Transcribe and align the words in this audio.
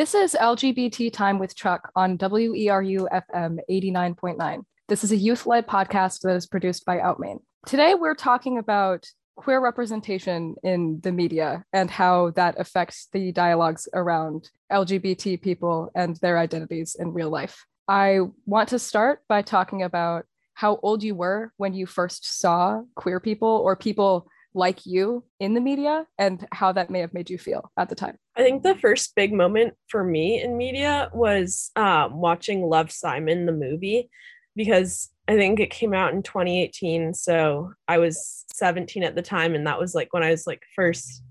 This 0.00 0.14
is 0.14 0.34
LGBT 0.34 1.12
Time 1.12 1.38
with 1.38 1.54
Chuck 1.54 1.92
on 1.94 2.16
WERU 2.16 3.06
FM 3.12 3.58
89.9. 3.70 4.64
This 4.88 5.04
is 5.04 5.12
a 5.12 5.16
youth 5.16 5.46
led 5.46 5.66
podcast 5.66 6.22
that 6.22 6.36
is 6.36 6.46
produced 6.46 6.86
by 6.86 7.00
OUT 7.00 7.20
Maine. 7.20 7.40
Today, 7.66 7.92
we're 7.92 8.14
talking 8.14 8.56
about 8.56 9.06
queer 9.36 9.60
representation 9.60 10.54
in 10.62 11.00
the 11.02 11.12
media 11.12 11.66
and 11.74 11.90
how 11.90 12.30
that 12.30 12.58
affects 12.58 13.08
the 13.12 13.30
dialogues 13.30 13.90
around 13.92 14.48
LGBT 14.72 15.42
people 15.42 15.90
and 15.94 16.16
their 16.16 16.38
identities 16.38 16.96
in 16.98 17.12
real 17.12 17.28
life. 17.28 17.66
I 17.86 18.20
want 18.46 18.70
to 18.70 18.78
start 18.78 19.20
by 19.28 19.42
talking 19.42 19.82
about 19.82 20.24
how 20.54 20.80
old 20.82 21.02
you 21.02 21.14
were 21.14 21.52
when 21.58 21.74
you 21.74 21.84
first 21.84 22.24
saw 22.40 22.80
queer 22.94 23.20
people 23.20 23.50
or 23.50 23.76
people 23.76 24.28
like 24.54 24.84
you 24.84 25.24
in 25.38 25.54
the 25.54 25.60
media 25.60 26.06
and 26.18 26.46
how 26.52 26.72
that 26.72 26.90
may 26.90 27.00
have 27.00 27.14
made 27.14 27.30
you 27.30 27.38
feel 27.38 27.70
at 27.78 27.88
the 27.88 27.94
time. 27.94 28.16
I 28.36 28.42
think 28.42 28.62
the 28.62 28.74
first 28.76 29.14
big 29.14 29.32
moment 29.32 29.74
for 29.88 30.02
me 30.02 30.42
in 30.42 30.56
media 30.56 31.10
was 31.12 31.70
um, 31.76 32.20
watching 32.20 32.62
Love 32.62 32.90
Simon, 32.90 33.46
the 33.46 33.52
movie, 33.52 34.10
because 34.56 35.10
I 35.28 35.36
think 35.36 35.60
it 35.60 35.70
came 35.70 35.94
out 35.94 36.12
in 36.12 36.22
2018. 36.22 37.14
So 37.14 37.72
I 37.86 37.98
was 37.98 38.44
17 38.52 39.04
at 39.04 39.14
the 39.14 39.22
time. 39.22 39.54
And 39.54 39.66
that 39.66 39.78
was 39.78 39.94
like 39.94 40.12
when 40.12 40.24
I 40.24 40.30
was 40.30 40.46
like 40.46 40.62
first 40.74 41.22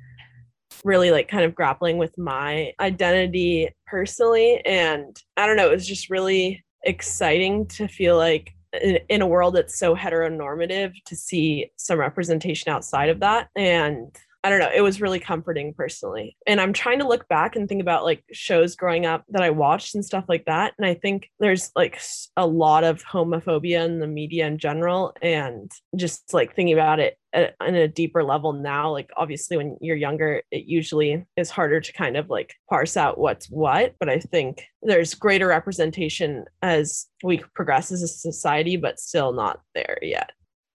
really 0.85 1.11
like 1.11 1.27
kind 1.27 1.43
of 1.43 1.55
grappling 1.55 1.97
with 1.97 2.17
my 2.17 2.71
identity 2.79 3.69
personally. 3.87 4.61
And 4.65 5.17
I 5.35 5.45
don't 5.45 5.57
know, 5.57 5.67
it 5.67 5.75
was 5.75 5.87
just 5.87 6.09
really 6.09 6.63
exciting 6.83 7.67
to 7.67 7.87
feel 7.87 8.15
like 8.15 8.53
in, 8.73 9.21
a 9.21 9.27
world 9.27 9.55
that's 9.55 9.77
so 9.77 9.95
heteronormative 9.95 10.93
to 11.05 11.15
see 11.15 11.71
some 11.75 11.99
representation 11.99 12.71
outside 12.71 13.09
of 13.09 13.19
that. 13.19 13.49
And 13.55 14.15
I 14.43 14.49
don't 14.49 14.59
know, 14.59 14.71
it 14.73 14.81
was 14.81 15.01
really 15.01 15.19
comforting 15.19 15.73
personally. 15.73 16.37
And 16.47 16.61
I'm 16.61 16.71
trying 16.71 16.99
to 16.99 17.07
look 17.07 17.27
back 17.27 17.55
and 17.55 17.67
think 17.67 17.81
about 17.81 18.05
like 18.05 18.23
shows 18.31 18.75
growing 18.75 19.05
up 19.05 19.25
that 19.29 19.41
I 19.41 19.49
watched 19.49 19.95
and 19.95 20.05
stuff 20.05 20.25
like 20.29 20.45
that. 20.45 20.73
And 20.77 20.85
I 20.87 20.93
think 20.93 21.29
there's 21.39 21.71
like 21.75 21.99
a 22.37 22.47
lot 22.47 22.85
of 22.85 23.03
homophobia 23.03 23.83
in 23.83 23.99
the 23.99 24.07
media 24.07 24.47
in 24.47 24.57
general. 24.57 25.13
And 25.21 25.69
just 25.95 26.33
like 26.33 26.55
thinking 26.55 26.73
about 26.73 26.99
it 26.99 27.17
uh, 27.33 27.37
at, 27.37 27.55
on 27.59 27.75
a 27.75 27.87
deeper 27.87 28.23
level 28.23 28.53
now, 28.53 28.91
like 28.91 29.09
obviously 29.17 29.57
when 29.57 29.77
you're 29.81 29.97
younger, 29.97 30.41
it 30.51 30.65
usually 30.65 31.25
is 31.35 31.49
harder 31.49 31.81
to 31.81 31.93
kind 31.93 32.15
of 32.15 32.29
like 32.29 32.53
parse 32.69 32.95
out 32.95 33.17
what's 33.17 33.47
what. 33.47 33.95
But 33.99 34.07
I 34.07 34.19
think 34.19 34.63
there's 34.81 35.15
greater 35.15 35.47
representation 35.47 36.45
as 36.61 37.07
we 37.23 37.39
progress 37.55 37.91
as 37.91 38.03
a 38.03 38.07
society, 38.07 38.77
but 38.77 38.99
still 38.99 39.33
not 39.33 39.59
there 39.75 39.99
yet 40.01 40.31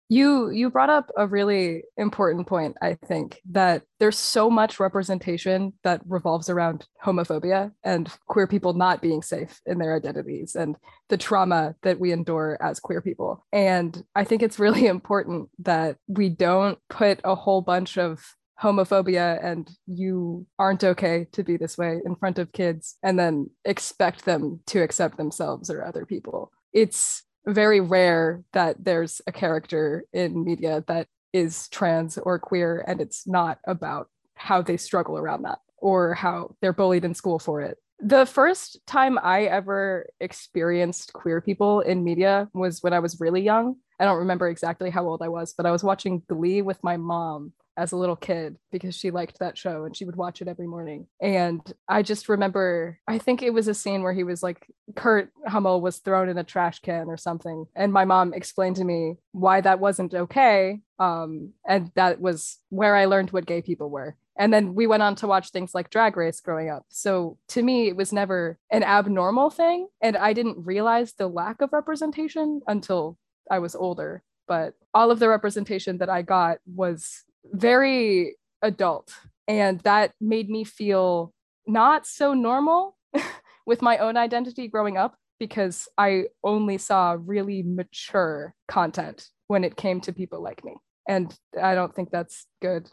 you 0.08 0.50
you 0.50 0.70
brought 0.70 0.91
up 0.91 1.10
a 1.16 1.27
really 1.27 1.83
important 1.97 2.47
point 2.47 2.76
i 2.82 2.94
think 3.06 3.41
that 3.50 3.82
there's 3.98 4.19
so 4.19 4.50
much 4.50 4.78
representation 4.78 5.72
that 5.82 6.00
revolves 6.06 6.50
around 6.50 6.87
homophobia 7.03 7.72
and 7.82 8.12
queer 8.26 8.47
people 8.47 8.75
not 8.75 9.00
being 9.00 9.22
safe 9.22 9.60
in 9.66 9.78
their 9.78 9.97
identities 9.97 10.54
and 10.54 10.76
the 11.09 11.16
trauma 11.16 11.75
that 11.82 11.98
we 11.98 12.12
endure 12.12 12.59
as 12.60 12.81
queer 12.81 13.00
people. 13.00 13.44
And 13.53 14.04
i 14.15 14.25
think 14.25 14.42
it's 14.42 14.59
really 14.59 14.87
important 14.97 15.48
that 15.60 15.97
we 16.06 16.28
don't 16.28 16.78
put 16.88 17.21
a 17.25 17.34
whole 17.34 17.62
bunch 17.62 17.97
of 17.97 18.25
homophobia 18.62 19.44
and 19.44 19.69
you 19.86 20.47
aren't 20.59 20.84
okay 20.84 21.26
to 21.32 21.42
be 21.42 21.56
this 21.56 21.76
way 21.76 22.00
in 22.04 22.15
front 22.15 22.38
of 22.38 22.53
kids 22.53 22.97
and 23.03 23.19
then 23.19 23.50
expect 23.65 24.25
them 24.25 24.60
to 24.66 24.81
accept 24.81 25.16
themselves 25.16 25.71
or 25.71 25.84
other 25.84 26.06
people. 26.06 26.53
It's 26.72 27.25
very 27.47 27.81
rare 27.81 28.43
that 28.53 28.84
there's 28.84 29.21
a 29.27 29.32
character 29.32 30.05
in 30.12 30.44
media 30.44 30.84
that 30.87 31.09
is 31.32 31.69
trans 31.69 32.16
or 32.19 32.38
queer 32.38 32.84
and 32.87 33.00
it's 33.00 33.27
not 33.27 33.59
about 33.66 34.09
how 34.34 34.62
they 34.62 34.77
struggle 34.77 35.19
around 35.19 35.43
that 35.43 35.59
or 35.78 36.15
how 36.15 36.54
they're 36.60 36.72
bullied 36.72 37.04
in 37.04 37.15
school 37.15 37.38
for 37.38 37.60
it. 37.60 37.78
The 38.00 38.27
first 38.27 38.78
time 38.87 39.19
I 39.22 39.44
ever 39.44 40.09
experienced 40.21 41.12
queer 41.12 41.41
people 41.41 41.81
in 41.81 42.04
media 42.04 42.49
was 42.53 42.83
when 42.83 42.93
I 42.93 42.99
was 42.99 43.21
really 43.21 43.43
young. 43.43 43.77
I 43.99 44.04
don't 44.04 44.19
remember 44.19 44.49
exactly 44.49 44.91
how 44.91 45.06
old 45.06 45.22
I 45.22 45.28
was, 45.28 45.54
but 45.56 45.66
I 45.66 45.71
was 45.71 45.84
watching 45.84 46.22
Glee 46.28 46.62
with 46.62 46.83
my 46.83 46.97
mom 46.97 47.53
as 47.76 47.92
a 47.92 47.96
little 47.96 48.16
kid 48.16 48.56
because 48.70 48.94
she 48.94 49.10
liked 49.10 49.38
that 49.38 49.58
show 49.58 49.84
and 49.84 49.96
she 49.96 50.04
would 50.04 50.16
watch 50.16 50.40
it 50.40 50.48
every 50.48 50.66
morning. 50.66 51.06
And 51.20 51.60
I 51.88 52.02
just 52.02 52.28
remember, 52.28 52.98
I 53.08 53.18
think 53.18 53.42
it 53.42 53.52
was 53.52 53.68
a 53.68 53.74
scene 53.74 54.02
where 54.02 54.12
he 54.12 54.24
was 54.24 54.42
like, 54.42 54.66
Kurt 54.94 55.30
Hummel 55.46 55.80
was 55.80 55.98
thrown 55.98 56.28
in 56.28 56.38
a 56.38 56.44
trash 56.44 56.80
can 56.80 57.08
or 57.08 57.16
something. 57.16 57.66
And 57.74 57.92
my 57.92 58.04
mom 58.04 58.34
explained 58.34 58.76
to 58.76 58.84
me 58.84 59.16
why 59.32 59.60
that 59.60 59.80
wasn't 59.80 60.14
okay. 60.14 60.80
Um, 60.98 61.52
and 61.66 61.90
that 61.94 62.20
was 62.20 62.58
where 62.68 62.94
I 62.94 63.06
learned 63.06 63.30
what 63.30 63.46
gay 63.46 63.62
people 63.62 63.91
were. 63.91 64.16
And 64.36 64.52
then 64.52 64.74
we 64.74 64.86
went 64.86 65.02
on 65.02 65.14
to 65.16 65.26
watch 65.26 65.50
things 65.50 65.74
like 65.74 65.91
Drag 65.91 66.16
Race 66.16 66.41
growing 66.41 66.68
up. 66.68 66.86
So 66.88 67.38
to 67.48 67.62
me, 67.62 67.88
it 67.88 67.96
was 67.96 68.12
never 68.12 68.58
an 68.70 68.82
abnormal 68.82 69.50
thing. 69.50 69.88
And 70.00 70.16
I 70.16 70.32
didn't 70.32 70.66
realize 70.66 71.12
the 71.12 71.28
lack 71.28 71.60
of 71.60 71.72
representation 71.72 72.60
until 72.66 73.16
I 73.50 73.60
was 73.60 73.76
older. 73.76 74.24
But 74.46 74.74
all 74.92 75.10
of 75.10 75.20
the 75.20 75.28
representation 75.28 75.98
that 75.98 76.10
I 76.10 76.22
got 76.22 76.58
was 76.66 77.24
very 77.53 78.37
adult. 78.62 79.12
And 79.47 79.81
that 79.81 80.12
made 80.21 80.49
me 80.49 80.65
feel 80.65 81.32
not 81.66 82.06
so 82.06 82.34
normal 82.34 82.97
with 83.66 83.82
my 83.82 83.99
own 83.99 84.16
identity 84.16 84.69
growing 84.69 84.97
up 84.97 85.16
because 85.38 85.88
I 85.99 86.25
only 86.43 86.78
saw 86.78 87.16
really 87.19 87.62
mature 87.62 88.54
content 88.69 89.28
when 89.49 89.65
it 89.65 89.77
came 89.77 90.00
to 90.03 90.12
people 90.12 90.43
like 90.43 90.65
me. 90.65 90.77
And 91.09 91.34
I 91.60 91.75
don't 91.75 91.94
think 91.94 92.10
that's 92.10 92.47
good. 92.62 92.88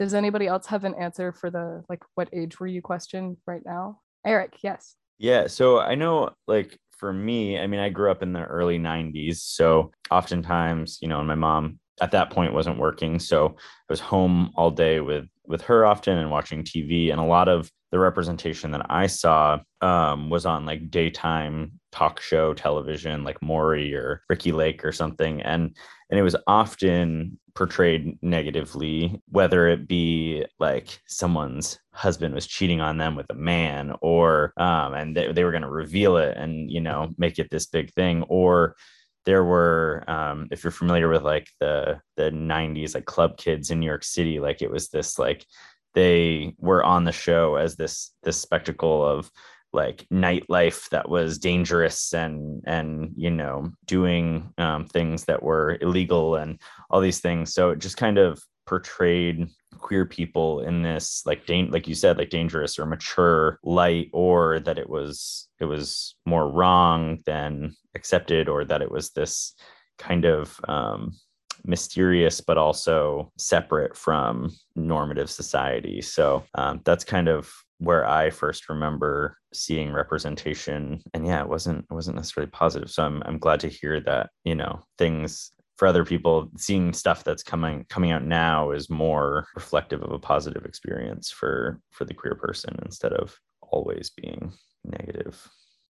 Does 0.00 0.14
anybody 0.14 0.46
else 0.46 0.66
have 0.66 0.84
an 0.84 0.94
answer 0.94 1.32
for 1.32 1.50
the 1.50 1.82
like 1.88 2.02
what 2.14 2.28
age 2.32 2.58
were 2.58 2.66
you 2.66 2.82
question 2.82 3.36
right 3.46 3.62
now? 3.64 4.00
Eric, 4.26 4.56
yes. 4.62 4.96
Yeah, 5.18 5.46
so 5.48 5.80
I 5.80 5.94
know 5.94 6.30
like 6.46 6.78
for 6.98 7.12
me, 7.12 7.58
I 7.58 7.66
mean, 7.66 7.80
I 7.80 7.88
grew 7.88 8.10
up 8.10 8.22
in 8.22 8.32
the 8.32 8.44
early 8.44 8.78
90s. 8.78 9.36
So 9.36 9.92
oftentimes, 10.10 10.98
you 11.00 11.08
know, 11.08 11.22
my 11.22 11.34
mom 11.34 11.78
at 12.00 12.10
that 12.12 12.30
point 12.30 12.54
wasn't 12.54 12.78
working. 12.78 13.18
So 13.18 13.56
i 13.56 13.92
was 13.92 14.00
home 14.00 14.52
all 14.56 14.70
day 14.70 15.00
with 15.00 15.26
with 15.46 15.62
her 15.62 15.86
often 15.86 16.18
and 16.18 16.30
watching 16.30 16.62
tv 16.62 17.10
and 17.10 17.18
a 17.18 17.24
lot 17.24 17.48
of 17.48 17.70
the 17.90 17.98
representation 17.98 18.70
that 18.70 18.84
i 18.90 19.06
saw 19.06 19.58
um, 19.80 20.28
was 20.28 20.44
on 20.44 20.66
like 20.66 20.90
daytime 20.90 21.72
talk 21.92 22.20
show 22.20 22.52
television 22.54 23.24
like 23.24 23.40
maury 23.42 23.94
or 23.94 24.22
ricki 24.28 24.52
lake 24.52 24.84
or 24.84 24.92
something. 24.92 25.40
And 25.42 25.76
and 26.10 26.18
it 26.18 26.22
was 26.22 26.36
often 26.46 27.38
portrayed 27.54 28.18
negatively 28.22 29.20
whether 29.30 29.66
it 29.66 29.88
be 29.88 30.44
like 30.58 31.00
someone's 31.06 31.78
husband 31.92 32.34
was 32.34 32.46
cheating 32.46 32.80
on 32.80 32.98
them 32.98 33.16
with 33.16 33.26
a 33.30 33.34
man 33.34 33.94
or 34.00 34.52
um, 34.58 34.94
and 34.94 35.16
they, 35.16 35.32
they 35.32 35.44
were 35.44 35.50
going 35.50 35.62
to 35.62 35.70
reveal 35.70 36.16
it 36.16 36.36
and 36.36 36.70
you 36.70 36.80
know 36.80 37.08
make 37.18 37.38
it 37.38 37.48
this 37.50 37.66
big 37.66 37.92
thing 37.94 38.22
or 38.28 38.76
there 39.28 39.44
were 39.44 40.02
um, 40.08 40.48
if 40.50 40.64
you're 40.64 40.70
familiar 40.70 41.06
with 41.06 41.22
like 41.22 41.46
the 41.60 42.00
the 42.16 42.30
90s 42.30 42.94
like 42.94 43.04
club 43.04 43.36
kids 43.36 43.70
in 43.70 43.78
new 43.78 43.84
york 43.84 44.02
city 44.02 44.40
like 44.40 44.62
it 44.62 44.70
was 44.70 44.88
this 44.88 45.18
like 45.18 45.44
they 45.92 46.54
were 46.56 46.82
on 46.82 47.04
the 47.04 47.12
show 47.12 47.56
as 47.56 47.76
this 47.76 48.12
this 48.22 48.40
spectacle 48.40 49.06
of 49.06 49.30
like 49.74 50.06
nightlife 50.10 50.88
that 50.88 51.10
was 51.10 51.38
dangerous 51.38 52.14
and 52.14 52.62
and 52.66 53.12
you 53.16 53.30
know 53.30 53.70
doing 53.84 54.50
um, 54.56 54.86
things 54.86 55.24
that 55.24 55.42
were 55.42 55.76
illegal 55.82 56.36
and 56.36 56.58
all 56.88 57.00
these 57.00 57.20
things. 57.20 57.52
So 57.52 57.70
it 57.70 57.78
just 57.78 57.98
kind 57.98 58.16
of 58.16 58.42
portrayed 58.68 59.48
queer 59.78 60.04
people 60.04 60.60
in 60.60 60.82
this 60.82 61.22
like 61.24 61.46
dan- 61.46 61.70
like 61.70 61.88
you 61.88 61.94
said 61.94 62.18
like 62.18 62.30
dangerous 62.30 62.78
or 62.78 62.84
mature 62.84 63.58
light 63.62 64.10
or 64.12 64.60
that 64.60 64.78
it 64.78 64.90
was 64.90 65.48
it 65.60 65.64
was 65.64 66.16
more 66.26 66.50
wrong 66.50 67.18
than 67.24 67.74
accepted 67.94 68.48
or 68.48 68.64
that 68.64 68.82
it 68.82 68.90
was 68.90 69.10
this 69.10 69.54
kind 69.98 70.24
of 70.24 70.60
um, 70.68 71.12
mysterious 71.64 72.40
but 72.40 72.58
also 72.58 73.32
separate 73.38 73.96
from 73.96 74.50
normative 74.76 75.30
society. 75.30 76.00
So 76.00 76.44
um, 76.54 76.80
that's 76.84 77.04
kind 77.04 77.28
of 77.28 77.50
where 77.80 78.04
i 78.08 78.28
first 78.28 78.68
remember 78.68 79.38
seeing 79.54 79.92
representation. 79.92 81.00
And 81.14 81.26
yeah 81.26 81.40
it 81.40 81.48
wasn't 81.48 81.86
it 81.90 81.94
wasn't 81.94 82.16
necessarily 82.16 82.50
positive. 82.50 82.90
So 82.90 83.04
i'm, 83.04 83.22
I'm 83.24 83.38
glad 83.38 83.60
to 83.60 83.68
hear 83.68 84.00
that 84.00 84.30
you 84.44 84.54
know 84.54 84.80
things 84.98 85.52
for 85.78 85.86
other 85.86 86.04
people 86.04 86.50
seeing 86.56 86.92
stuff 86.92 87.24
that's 87.24 87.42
coming 87.42 87.86
coming 87.88 88.10
out 88.10 88.24
now 88.24 88.72
is 88.72 88.90
more 88.90 89.46
reflective 89.54 90.02
of 90.02 90.10
a 90.10 90.18
positive 90.18 90.66
experience 90.66 91.30
for 91.30 91.80
for 91.90 92.04
the 92.04 92.12
queer 92.12 92.34
person 92.34 92.76
instead 92.84 93.12
of 93.12 93.38
always 93.62 94.10
being 94.10 94.52
negative. 94.84 95.48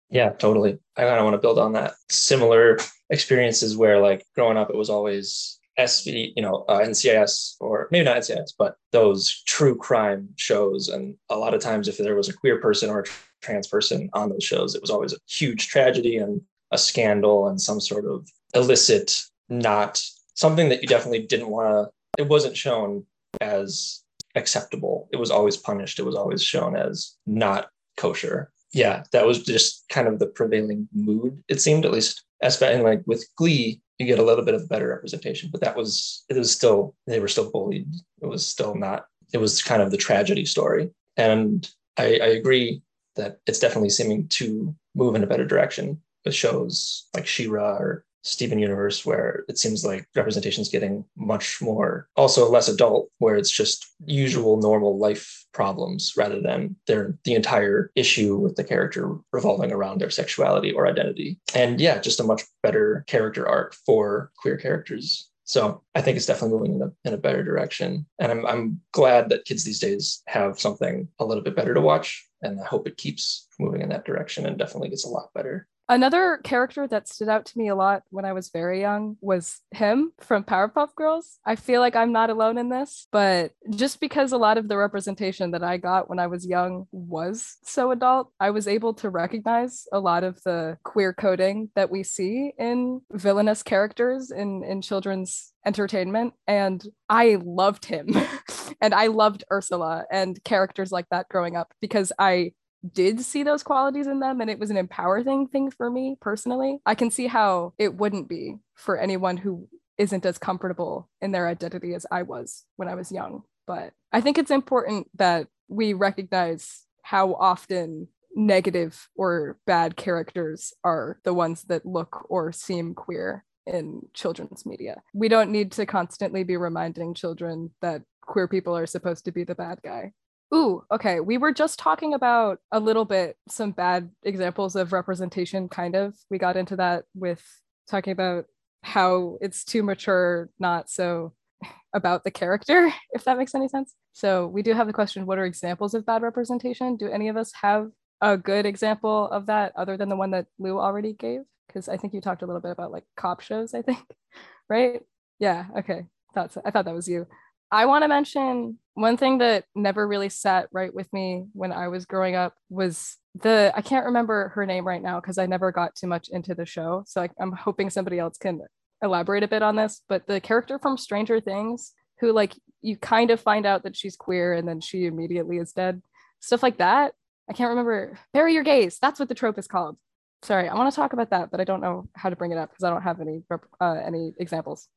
Yeah 0.10 0.32
totally. 0.32 0.78
I 0.98 1.02
kind 1.04 1.18
of 1.18 1.24
want 1.24 1.36
to 1.36 1.42
build 1.42 1.58
on 1.58 1.74
that. 1.74 1.94
Similar 2.10 2.78
experiences 3.10 3.78
where 3.78 4.00
like 4.00 4.26
growing 4.36 4.58
up 4.58 4.70
it 4.70 4.76
was 4.76 4.90
always 4.90 5.60
SV, 5.80 6.34
you 6.36 6.42
know, 6.42 6.66
uh, 6.68 6.80
NCIS 6.80 7.56
or 7.62 7.88
maybe 7.90 8.04
not 8.04 8.18
NCIS, 8.18 8.52
but 8.58 8.76
those 8.92 9.44
true 9.48 9.78
crime 9.78 10.28
shows. 10.36 10.90
And 10.90 11.16
a 11.30 11.38
lot 11.38 11.54
of 11.54 11.62
times, 11.62 11.88
if 11.88 11.98
there 11.98 12.18
was 12.18 12.28
a 12.28 12.34
queer 12.34 12.60
person 12.60 12.90
or 12.90 13.00
a 13.00 13.06
trans 13.42 13.68
person 13.68 14.10
on 14.12 14.30
those 14.30 14.44
shows, 14.44 14.76
it 14.76 14.82
was 14.82 14.90
always 14.90 15.14
a 15.14 15.20
huge 15.26 15.70
tragedy 15.70 16.18
and 16.18 16.42
a 16.72 16.78
scandal 16.78 17.48
and 17.48 17.62
some 17.62 17.80
sort 17.80 18.04
of 18.04 18.28
illicit 18.54 19.22
not 19.50 20.02
something 20.36 20.70
that 20.70 20.82
you 20.82 20.88
definitely 20.88 21.26
didn't 21.26 21.50
want 21.50 21.68
to, 21.68 22.22
it 22.22 22.28
wasn't 22.28 22.58
shown 22.58 23.06
as 23.42 24.04
acceptable. 24.36 25.08
It 25.12 25.18
was 25.18 25.32
always 25.32 25.58
punished. 25.58 26.00
It 26.00 26.06
was 26.06 26.16
always 26.16 26.42
shown 26.42 26.76
as 26.76 27.16
not 27.26 27.70
kosher. 27.98 28.52
Yeah, 28.72 29.04
that 29.12 29.26
was 29.26 29.44
just 29.44 29.86
kind 29.90 30.08
of 30.08 30.20
the 30.20 30.28
prevailing 30.28 30.88
mood. 30.94 31.44
It 31.48 31.62
seemed 31.62 31.86
at 31.86 31.92
least 31.92 32.24
as 32.42 32.62
and 32.62 32.84
like 32.84 33.02
with 33.06 33.28
Glee, 33.36 33.82
you 33.98 34.06
get 34.06 34.20
a 34.20 34.24
little 34.24 34.46
bit 34.46 34.54
of 34.54 34.70
better 34.70 34.88
representation, 34.88 35.50
but 35.52 35.62
that 35.62 35.76
was 35.76 36.24
it 36.30 36.38
was 36.38 36.52
still 36.52 36.96
they 37.08 37.20
were 37.20 37.28
still 37.28 37.52
bullied. 37.52 37.92
It 38.22 38.28
was 38.28 38.46
still 38.46 38.76
not. 38.76 39.06
It 39.34 39.40
was 39.40 39.62
kind 39.62 39.82
of 39.82 39.92
the 39.92 39.98
tragedy 39.98 40.46
story, 40.46 40.92
and 41.18 41.70
I, 41.98 42.20
I 42.22 42.28
agree 42.28 42.82
that 43.16 43.40
it's 43.46 43.60
definitely 43.60 43.90
seeming 43.90 44.28
to 44.30 44.74
move 44.96 45.16
in 45.16 45.24
a 45.24 45.28
better 45.28 45.46
direction 45.46 46.02
with 46.24 46.36
shows 46.36 47.08
like 47.14 47.28
She-Ra 47.28 47.78
or 47.78 48.06
Steven 48.24 48.60
Universe, 48.60 49.06
where 49.06 49.46
it 49.48 49.58
seems 49.58 49.86
like 49.86 50.06
representation 50.16 50.62
is 50.62 50.70
getting 50.70 51.06
much 51.18 51.62
more, 51.62 52.08
also 52.16 52.50
less 52.50 52.68
adult, 52.68 53.10
where 53.20 53.36
it's 53.36 53.52
just 53.52 53.86
usual 54.06 54.58
normal 54.58 54.98
life 54.98 55.46
problems 55.54 56.14
rather 56.18 56.42
than 56.42 56.76
their 56.88 57.18
the 57.24 57.34
entire 57.34 57.92
issue 57.96 58.36
with 58.36 58.56
the 58.56 58.64
character 58.64 59.16
revolving 59.32 59.72
around 59.72 60.00
their 60.00 60.10
sexuality 60.10 60.72
or 60.72 60.88
identity. 60.88 61.40
And 61.56 61.80
yeah, 61.80 62.00
just 62.00 62.20
a 62.20 62.24
much 62.24 62.44
better 62.62 63.04
character 63.08 63.48
arc 63.48 63.76
for 63.86 64.32
queer 64.38 64.58
characters. 64.58 65.30
So 65.50 65.82
I 65.96 66.02
think 66.02 66.16
it's 66.16 66.28
definitely 66.28 66.60
moving 66.60 66.76
in 66.76 66.82
a, 66.84 66.92
in 67.06 67.14
a 67.16 67.18
better 67.18 67.44
direction. 67.44 68.06
And 68.20 68.32
I'm, 68.32 68.46
I'm 68.46 68.82
glad 68.92 69.30
that 69.30 69.46
kids 69.46 69.64
these 69.64 69.80
days 69.80 70.22
have 70.28 70.60
something 70.60 71.08
a 71.18 71.26
little 71.26 71.44
bit 71.44 71.56
better 71.56 71.74
to 71.74 71.82
watch. 71.82 72.28
And 72.44 72.62
I 72.62 72.66
hope 72.66 72.88
it 72.88 72.98
keeps 72.98 73.48
moving 73.60 73.82
in 73.82 73.90
that 73.90 74.06
direction 74.06 74.46
and 74.46 74.60
definitely 74.60 74.90
gets 74.90 75.06
a 75.06 75.10
lot 75.10 75.34
better. 75.34 75.68
Another 75.90 76.40
character 76.44 76.88
that 76.88 77.08
stood 77.08 77.30
out 77.30 77.48
to 77.48 77.58
me 77.58 77.68
a 77.68 77.76
lot 77.76 78.04
when 78.12 78.24
I 78.24 78.32
was 78.32 78.50
very 78.50 78.80
young 78.80 79.18
was 79.22 79.62
him 79.72 80.14
from 80.20 80.44
Powerpuff 80.44 80.94
Girls. 80.94 81.40
I 81.44 81.56
feel 81.56 81.82
like 81.82 81.96
I'm 81.96 82.12
not 82.12 82.30
alone 82.30 82.60
in 82.60 82.70
this, 82.70 83.08
but 83.12 83.54
just 83.72 84.00
because 84.00 84.32
a 84.32 84.38
lot 84.38 84.60
of 84.60 84.68
the 84.68 84.78
representation 84.78 85.50
that 85.50 85.64
I 85.64 85.78
got 85.78 86.08
when 86.08 86.20
I 86.20 86.28
was 86.28 86.46
young 86.46 86.86
was 86.92 87.58
so 87.64 87.90
adult, 87.90 88.32
I 88.40 88.52
was 88.52 88.68
able 88.68 88.94
to 88.96 89.10
recognize 89.10 89.88
a 89.92 90.00
lot 90.00 90.24
of 90.24 90.40
the 90.44 90.78
queer 90.84 91.12
coding 91.12 91.72
that 91.74 91.90
we 91.90 92.04
see 92.04 92.54
in 92.60 93.02
villainous 93.12 93.64
characters 93.64 94.30
in, 94.30 94.64
in 94.64 94.84
children's 94.84 95.54
entertainment. 95.66 96.36
And 96.46 96.86
I 97.10 97.40
loved 97.44 97.86
him. 97.86 98.16
and 98.82 98.94
I 98.94 99.08
loved 99.08 99.44
Ursula 99.52 100.06
and 100.12 100.42
characters 100.44 100.92
like 100.92 101.08
that 101.10 101.30
growing 101.30 101.56
up 101.56 101.74
because 101.82 102.12
I 102.20 102.52
did 102.94 103.22
see 103.22 103.44
those 103.44 103.64
qualities 103.64 104.08
in 104.08 104.20
them 104.20 104.42
and 104.42 104.50
it 104.50 104.60
was 104.60 104.70
an 104.70 104.78
empowering 104.78 105.48
thing 105.48 105.72
for 105.72 105.90
me 105.90 106.18
personally, 106.20 106.80
I 106.86 106.96
can 106.96 107.12
see 107.12 107.28
how 107.28 107.74
it 107.78 107.96
wouldn't 107.96 108.30
be 108.30 108.58
for 108.76 108.98
anyone 108.98 109.38
who 109.38 109.68
isn't 109.98 110.26
as 110.26 110.38
comfortable 110.38 111.10
in 111.22 111.32
their 111.32 111.48
identity 111.48 111.94
as 111.94 112.06
I 112.10 112.24
was 112.24 112.66
when 112.78 112.88
I 112.88 112.96
was 112.96 113.12
young. 113.12 113.44
But 113.68 113.94
I 114.12 114.22
think 114.22 114.38
it's 114.38 114.50
important 114.50 115.08
that 115.16 115.48
we 115.68 115.94
recognize 115.94 116.86
how 117.04 117.34
often 117.34 118.08
negative 118.36 119.10
or 119.16 119.58
bad 119.66 119.96
characters 119.96 120.74
are 120.84 121.20
the 121.24 121.34
ones 121.34 121.64
that 121.64 121.86
look 121.86 122.26
or 122.30 122.52
seem 122.52 122.96
queer 122.96 123.44
in 123.66 124.02
children's 124.14 124.66
media. 124.66 125.02
We 125.14 125.28
don't 125.28 125.52
need 125.52 125.72
to 125.74 125.86
constantly 125.86 126.44
be 126.44 126.58
reminding 126.58 127.14
children 127.14 127.72
that 127.82 128.04
queer 128.22 128.48
people 128.48 128.76
are 128.76 128.88
supposed 128.88 129.26
to 129.26 129.32
be 129.32 129.44
the 129.44 129.56
bad 129.56 129.80
guy. 129.84 130.14
Ooh, 130.54 130.84
okay. 130.92 131.20
We 131.20 131.38
were 131.38 131.52
just 131.54 131.78
talking 131.78 132.14
about 132.14 132.60
a 132.72 132.80
little 132.80 133.06
bit 133.06 133.38
some 133.48 133.72
bad 133.72 134.10
examples 134.24 134.76
of 134.76 134.94
representation, 134.94 135.70
kind 135.70 135.96
of. 135.96 136.16
We 136.30 136.38
got 136.40 136.58
into 136.58 136.76
that 136.78 137.06
with 137.14 137.44
talking 137.88 138.12
about 138.14 138.46
how 138.84 139.38
it's 139.42 139.64
too 139.64 139.84
mature, 139.84 140.50
not 140.60 140.90
so 140.90 141.34
about 141.94 142.24
the 142.24 142.32
character, 142.32 142.92
if 143.12 143.24
that 143.26 143.38
makes 143.38 143.54
any 143.54 143.68
sense. 143.68 143.94
So 144.14 144.48
we 144.48 144.64
do 144.64 144.74
have 144.74 144.88
the 144.88 144.94
question 144.94 145.26
what 145.26 145.38
are 145.38 145.46
examples 145.46 145.94
of 145.94 146.06
bad 146.06 146.24
representation? 146.24 146.98
Do 146.98 147.10
any 147.10 147.28
of 147.30 147.38
us 147.38 147.52
have 147.62 147.92
a 148.22 148.36
good 148.38 148.66
example 148.66 149.30
of 149.30 149.46
that 149.46 149.74
other 149.76 149.98
than 149.98 150.10
the 150.10 150.16
one 150.16 150.32
that 150.32 150.48
Lou 150.58 150.80
already 150.80 151.14
gave? 151.14 151.42
Because 151.68 151.88
I 151.88 151.98
think 151.98 152.14
you 152.16 152.22
talked 152.22 152.42
a 152.42 152.48
little 152.48 152.62
bit 152.62 152.72
about 152.72 152.92
like 152.92 153.06
cop 153.16 153.42
shows, 153.42 153.76
I 153.76 153.84
think, 153.84 154.04
right? 154.70 155.02
Yeah, 155.38 155.66
okay. 155.80 156.06
That's 156.34 156.58
I 156.66 156.72
thought 156.72 156.86
that 156.86 156.94
was 156.96 157.08
you. 157.08 157.28
I 157.72 157.86
want 157.86 158.04
to 158.04 158.08
mention 158.08 158.80
one 158.96 159.18
thing 159.18 159.38
that 159.40 159.66
never 159.76 160.08
really 160.08 160.30
sat 160.30 160.68
right 160.72 160.94
with 160.94 161.12
me 161.14 161.46
when 161.54 161.72
I 161.72 161.88
was 161.88 162.06
growing 162.06 162.36
up 162.36 162.56
was 162.70 163.18
the 163.36 163.72
I 163.76 163.82
can't 163.82 164.08
remember 164.08 164.50
her 164.50 164.66
name 164.66 164.86
right 164.86 165.02
now 165.02 165.20
because 165.20 165.38
I 165.38 165.46
never 165.46 165.72
got 165.72 165.96
too 165.96 166.08
much 166.08 166.30
into 166.30 166.56
the 166.56 166.66
show. 166.66 167.04
So 167.08 167.22
I, 167.22 167.30
I'm 167.40 167.52
hoping 167.52 167.90
somebody 167.90 168.20
else 168.20 168.38
can 168.38 168.62
elaborate 169.02 169.44
a 169.44 169.48
bit 169.48 169.62
on 169.62 169.76
this. 169.76 170.02
But 170.10 170.28
the 170.28 170.42
character 170.42 170.80
from 170.80 170.98
Stranger 170.98 171.40
Things, 171.40 171.94
who 172.20 172.34
like 172.34 172.56
you 172.82 172.98
kind 172.98 173.30
of 173.30 173.40
find 173.40 173.66
out 173.66 173.84
that 173.84 173.96
she's 173.96 174.16
queer 174.16 174.54
and 174.54 174.68
then 174.68 174.82
she 174.82 175.06
immediately 175.06 175.58
is 175.58 175.72
dead, 175.72 176.02
stuff 176.40 176.64
like 176.64 176.80
that. 176.80 177.14
I 177.50 177.54
can't 177.54 177.70
remember. 177.70 178.18
Bury 178.34 178.54
your 178.54 178.64
gays. 178.64 178.98
That's 179.02 179.20
what 179.20 179.30
the 179.30 179.36
trope 179.36 179.58
is 179.58 179.68
called. 179.68 179.98
Sorry, 180.42 180.70
I 180.70 180.76
want 180.76 180.92
to 180.92 180.96
talk 180.96 181.14
about 181.14 181.32
that, 181.32 181.52
but 181.52 181.60
I 181.60 181.66
don't 181.66 181.82
know 181.82 182.10
how 182.16 182.30
to 182.30 182.36
bring 182.36 182.52
it 182.52 182.58
up 182.58 182.70
because 182.70 182.84
I 182.84 182.90
don't 182.90 183.02
have 183.02 183.22
any 183.22 183.44
uh, 183.80 184.02
any 184.06 184.34
examples. 184.40 184.88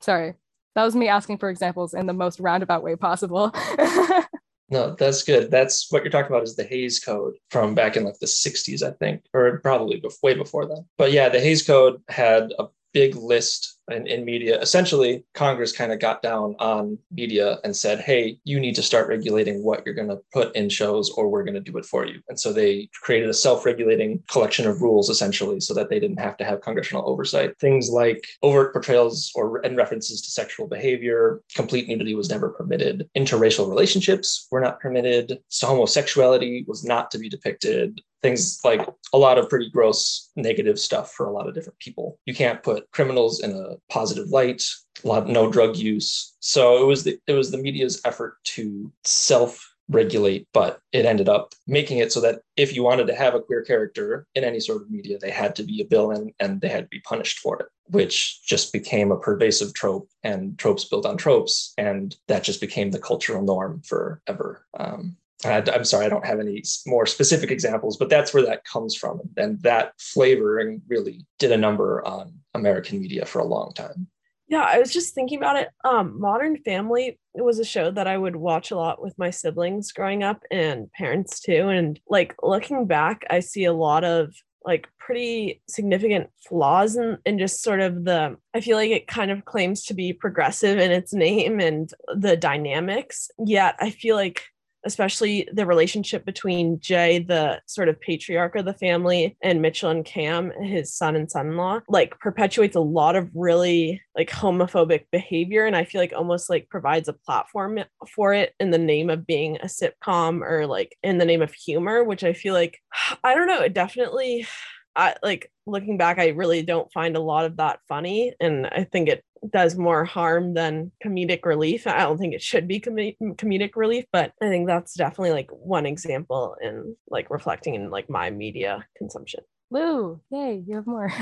Sorry 0.00 0.34
that 0.74 0.84
was 0.84 0.96
me 0.96 1.08
asking 1.08 1.38
for 1.38 1.50
examples 1.50 1.94
in 1.94 2.06
the 2.06 2.12
most 2.12 2.40
roundabout 2.40 2.82
way 2.82 2.96
possible. 2.96 3.54
no, 4.70 4.94
that's 4.98 5.22
good. 5.22 5.50
That's 5.50 5.90
what 5.90 6.02
you're 6.02 6.10
talking 6.10 6.32
about 6.32 6.44
is 6.44 6.56
the 6.56 6.64
Hays 6.64 6.98
Code 6.98 7.34
from 7.50 7.74
back 7.74 7.96
in 7.96 8.04
like 8.04 8.18
the 8.18 8.26
60s, 8.26 8.82
I 8.82 8.92
think, 8.92 9.22
or 9.34 9.58
probably 9.60 10.02
way 10.22 10.34
before 10.34 10.66
that. 10.66 10.84
But 10.96 11.12
yeah, 11.12 11.28
the 11.28 11.40
Hays 11.40 11.66
Code 11.66 12.02
had 12.08 12.52
a 12.58 12.66
big 12.92 13.14
list 13.16 13.78
in, 13.90 14.06
in 14.06 14.24
media. 14.24 14.60
Essentially, 14.60 15.24
Congress 15.34 15.72
kind 15.72 15.92
of 15.92 15.98
got 15.98 16.22
down 16.22 16.54
on 16.58 16.98
media 17.10 17.58
and 17.64 17.74
said, 17.74 18.00
hey, 18.00 18.38
you 18.44 18.60
need 18.60 18.74
to 18.76 18.82
start 18.82 19.08
regulating 19.08 19.62
what 19.62 19.84
you're 19.84 19.94
going 19.94 20.08
to 20.08 20.20
put 20.32 20.54
in 20.54 20.68
shows 20.68 21.10
or 21.10 21.28
we're 21.28 21.44
going 21.44 21.54
to 21.54 21.60
do 21.60 21.76
it 21.78 21.84
for 21.84 22.06
you. 22.06 22.20
And 22.28 22.38
so 22.38 22.52
they 22.52 22.88
created 23.02 23.28
a 23.28 23.34
self 23.34 23.64
regulating 23.64 24.22
collection 24.28 24.66
of 24.66 24.82
rules 24.82 25.08
essentially 25.08 25.60
so 25.60 25.74
that 25.74 25.88
they 25.88 25.98
didn't 25.98 26.20
have 26.20 26.36
to 26.38 26.44
have 26.44 26.60
congressional 26.60 27.08
oversight. 27.08 27.58
Things 27.58 27.90
like 27.90 28.26
overt 28.42 28.72
portrayals 28.72 29.32
or 29.34 29.64
and 29.64 29.76
references 29.76 30.22
to 30.22 30.30
sexual 30.30 30.66
behavior, 30.66 31.40
complete 31.54 31.88
nudity 31.88 32.14
was 32.14 32.30
never 32.30 32.50
permitted, 32.50 33.08
interracial 33.16 33.68
relationships 33.68 34.46
were 34.50 34.60
not 34.60 34.80
permitted, 34.80 35.38
so 35.48 35.66
homosexuality 35.66 36.64
was 36.66 36.84
not 36.84 37.10
to 37.10 37.18
be 37.18 37.28
depicted, 37.28 38.00
things 38.22 38.60
like 38.64 38.86
a 39.12 39.18
lot 39.18 39.38
of 39.38 39.48
pretty 39.48 39.68
gross 39.70 40.30
negative 40.36 40.78
stuff 40.78 41.12
for 41.12 41.26
a 41.26 41.32
lot 41.32 41.48
of 41.48 41.54
different 41.54 41.78
people. 41.78 42.18
You 42.26 42.34
can't 42.34 42.62
put 42.62 42.90
criminals 42.92 43.40
in 43.40 43.52
a 43.52 43.76
positive 43.92 44.28
light, 44.28 44.62
a 45.04 45.08
lot 45.08 45.28
no 45.28 45.50
drug 45.50 45.76
use. 45.76 46.34
So 46.40 46.82
it 46.82 46.86
was 46.86 47.04
the 47.04 47.18
it 47.26 47.32
was 47.32 47.50
the 47.50 47.58
media's 47.58 48.00
effort 48.04 48.36
to 48.44 48.92
self 49.04 49.68
regulate, 49.88 50.46
but 50.52 50.80
it 50.92 51.04
ended 51.04 51.28
up 51.28 51.54
making 51.66 51.98
it 51.98 52.12
so 52.12 52.20
that 52.20 52.40
if 52.56 52.74
you 52.74 52.82
wanted 52.82 53.06
to 53.06 53.14
have 53.14 53.34
a 53.34 53.40
queer 53.40 53.62
character 53.62 54.26
in 54.34 54.44
any 54.44 54.60
sort 54.60 54.82
of 54.82 54.90
media, 54.90 55.18
they 55.18 55.30
had 55.30 55.54
to 55.56 55.62
be 55.62 55.82
a 55.82 55.86
villain 55.86 56.32
and 56.40 56.60
they 56.60 56.68
had 56.68 56.84
to 56.84 56.88
be 56.88 57.00
punished 57.00 57.40
for 57.40 57.58
it, 57.60 57.66
which 57.86 58.42
just 58.44 58.72
became 58.72 59.10
a 59.10 59.18
pervasive 59.18 59.74
trope 59.74 60.08
and 60.22 60.58
tropes 60.58 60.84
built 60.84 61.06
on 61.06 61.16
tropes. 61.16 61.74
And 61.78 62.16
that 62.28 62.44
just 62.44 62.60
became 62.60 62.90
the 62.90 62.98
cultural 62.98 63.42
norm 63.42 63.82
forever. 63.82 64.66
Um, 64.78 65.16
I'm 65.44 65.84
sorry, 65.84 66.06
I 66.06 66.08
don't 66.08 66.26
have 66.26 66.40
any 66.40 66.62
more 66.86 67.06
specific 67.06 67.50
examples, 67.50 67.96
but 67.96 68.08
that's 68.08 68.32
where 68.32 68.44
that 68.44 68.64
comes 68.64 68.94
from. 68.94 69.20
And 69.36 69.60
that 69.62 69.92
flavoring 69.98 70.82
really 70.88 71.26
did 71.38 71.52
a 71.52 71.56
number 71.56 72.06
on 72.06 72.34
American 72.54 73.00
media 73.00 73.24
for 73.24 73.40
a 73.40 73.44
long 73.44 73.72
time. 73.74 74.06
Yeah, 74.48 74.64
I 74.64 74.78
was 74.78 74.92
just 74.92 75.14
thinking 75.14 75.38
about 75.38 75.56
it. 75.56 75.70
Um, 75.84 76.20
Modern 76.20 76.58
Family 76.58 77.18
was 77.34 77.58
a 77.58 77.64
show 77.64 77.90
that 77.90 78.06
I 78.06 78.18
would 78.18 78.36
watch 78.36 78.70
a 78.70 78.76
lot 78.76 79.00
with 79.00 79.18
my 79.18 79.30
siblings 79.30 79.92
growing 79.92 80.22
up 80.22 80.42
and 80.50 80.92
parents 80.92 81.40
too. 81.40 81.68
And 81.68 81.98
like 82.06 82.34
looking 82.42 82.86
back, 82.86 83.24
I 83.30 83.40
see 83.40 83.64
a 83.64 83.72
lot 83.72 84.04
of 84.04 84.34
like 84.64 84.88
pretty 84.98 85.62
significant 85.68 86.28
flaws 86.46 86.96
in, 86.96 87.18
in 87.24 87.38
just 87.38 87.62
sort 87.62 87.80
of 87.80 88.04
the 88.04 88.36
i 88.54 88.60
feel 88.60 88.76
like 88.76 88.90
it 88.90 89.08
kind 89.08 89.30
of 89.32 89.44
claims 89.44 89.84
to 89.84 89.94
be 89.94 90.12
progressive 90.12 90.78
in 90.78 90.92
its 90.92 91.12
name 91.12 91.58
and 91.58 91.92
the 92.14 92.36
dynamics 92.36 93.28
yet 93.44 93.74
i 93.80 93.90
feel 93.90 94.14
like 94.14 94.44
especially 94.84 95.48
the 95.52 95.66
relationship 95.66 96.24
between 96.24 96.80
Jay, 96.80 97.18
the 97.18 97.60
sort 97.66 97.88
of 97.88 98.00
patriarch 98.00 98.56
of 98.56 98.64
the 98.64 98.74
family, 98.74 99.36
and 99.42 99.62
Mitchell 99.62 99.90
and 99.90 100.04
Cam, 100.04 100.52
his 100.62 100.92
son 100.92 101.16
and 101.16 101.30
son-in-law, 101.30 101.80
like 101.88 102.18
perpetuates 102.18 102.76
a 102.76 102.80
lot 102.80 103.16
of 103.16 103.30
really 103.34 104.02
like 104.16 104.30
homophobic 104.30 105.04
behavior. 105.10 105.66
And 105.66 105.76
I 105.76 105.84
feel 105.84 106.00
like 106.00 106.12
almost 106.14 106.50
like 106.50 106.68
provides 106.68 107.08
a 107.08 107.12
platform 107.12 107.80
for 108.14 108.34
it 108.34 108.54
in 108.60 108.70
the 108.70 108.78
name 108.78 109.10
of 109.10 109.26
being 109.26 109.56
a 109.56 109.66
sitcom 109.66 110.42
or 110.42 110.66
like 110.66 110.96
in 111.02 111.18
the 111.18 111.24
name 111.24 111.42
of 111.42 111.52
humor, 111.52 112.04
which 112.04 112.24
I 112.24 112.32
feel 112.32 112.54
like 112.54 112.78
I 113.24 113.34
don't 113.34 113.46
know, 113.48 113.60
it 113.60 113.74
definitely 113.74 114.46
I 114.94 115.14
like 115.22 115.50
looking 115.66 115.96
back, 115.96 116.18
I 116.18 116.28
really 116.28 116.62
don't 116.62 116.92
find 116.92 117.16
a 117.16 117.20
lot 117.20 117.44
of 117.44 117.56
that 117.56 117.80
funny. 117.88 118.34
And 118.40 118.66
I 118.66 118.84
think 118.84 119.08
it 119.08 119.24
does 119.50 119.76
more 119.76 120.04
harm 120.04 120.54
than 120.54 120.92
comedic 121.04 121.44
relief. 121.44 121.86
I 121.86 122.00
don't 122.00 122.18
think 122.18 122.34
it 122.34 122.42
should 122.42 122.68
be 122.68 122.80
com- 122.80 122.96
comedic 122.96 123.72
relief, 123.74 124.04
but 124.12 124.32
I 124.40 124.48
think 124.48 124.66
that's 124.66 124.94
definitely 124.94 125.32
like 125.32 125.50
one 125.50 125.86
example 125.86 126.56
in 126.60 126.96
like 127.10 127.30
reflecting 127.30 127.74
in 127.74 127.90
like 127.90 128.08
my 128.08 128.30
media 128.30 128.86
consumption. 128.96 129.40
Lou, 129.70 130.20
yay, 130.30 130.62
you 130.66 130.76
have 130.76 130.86
more. 130.86 131.12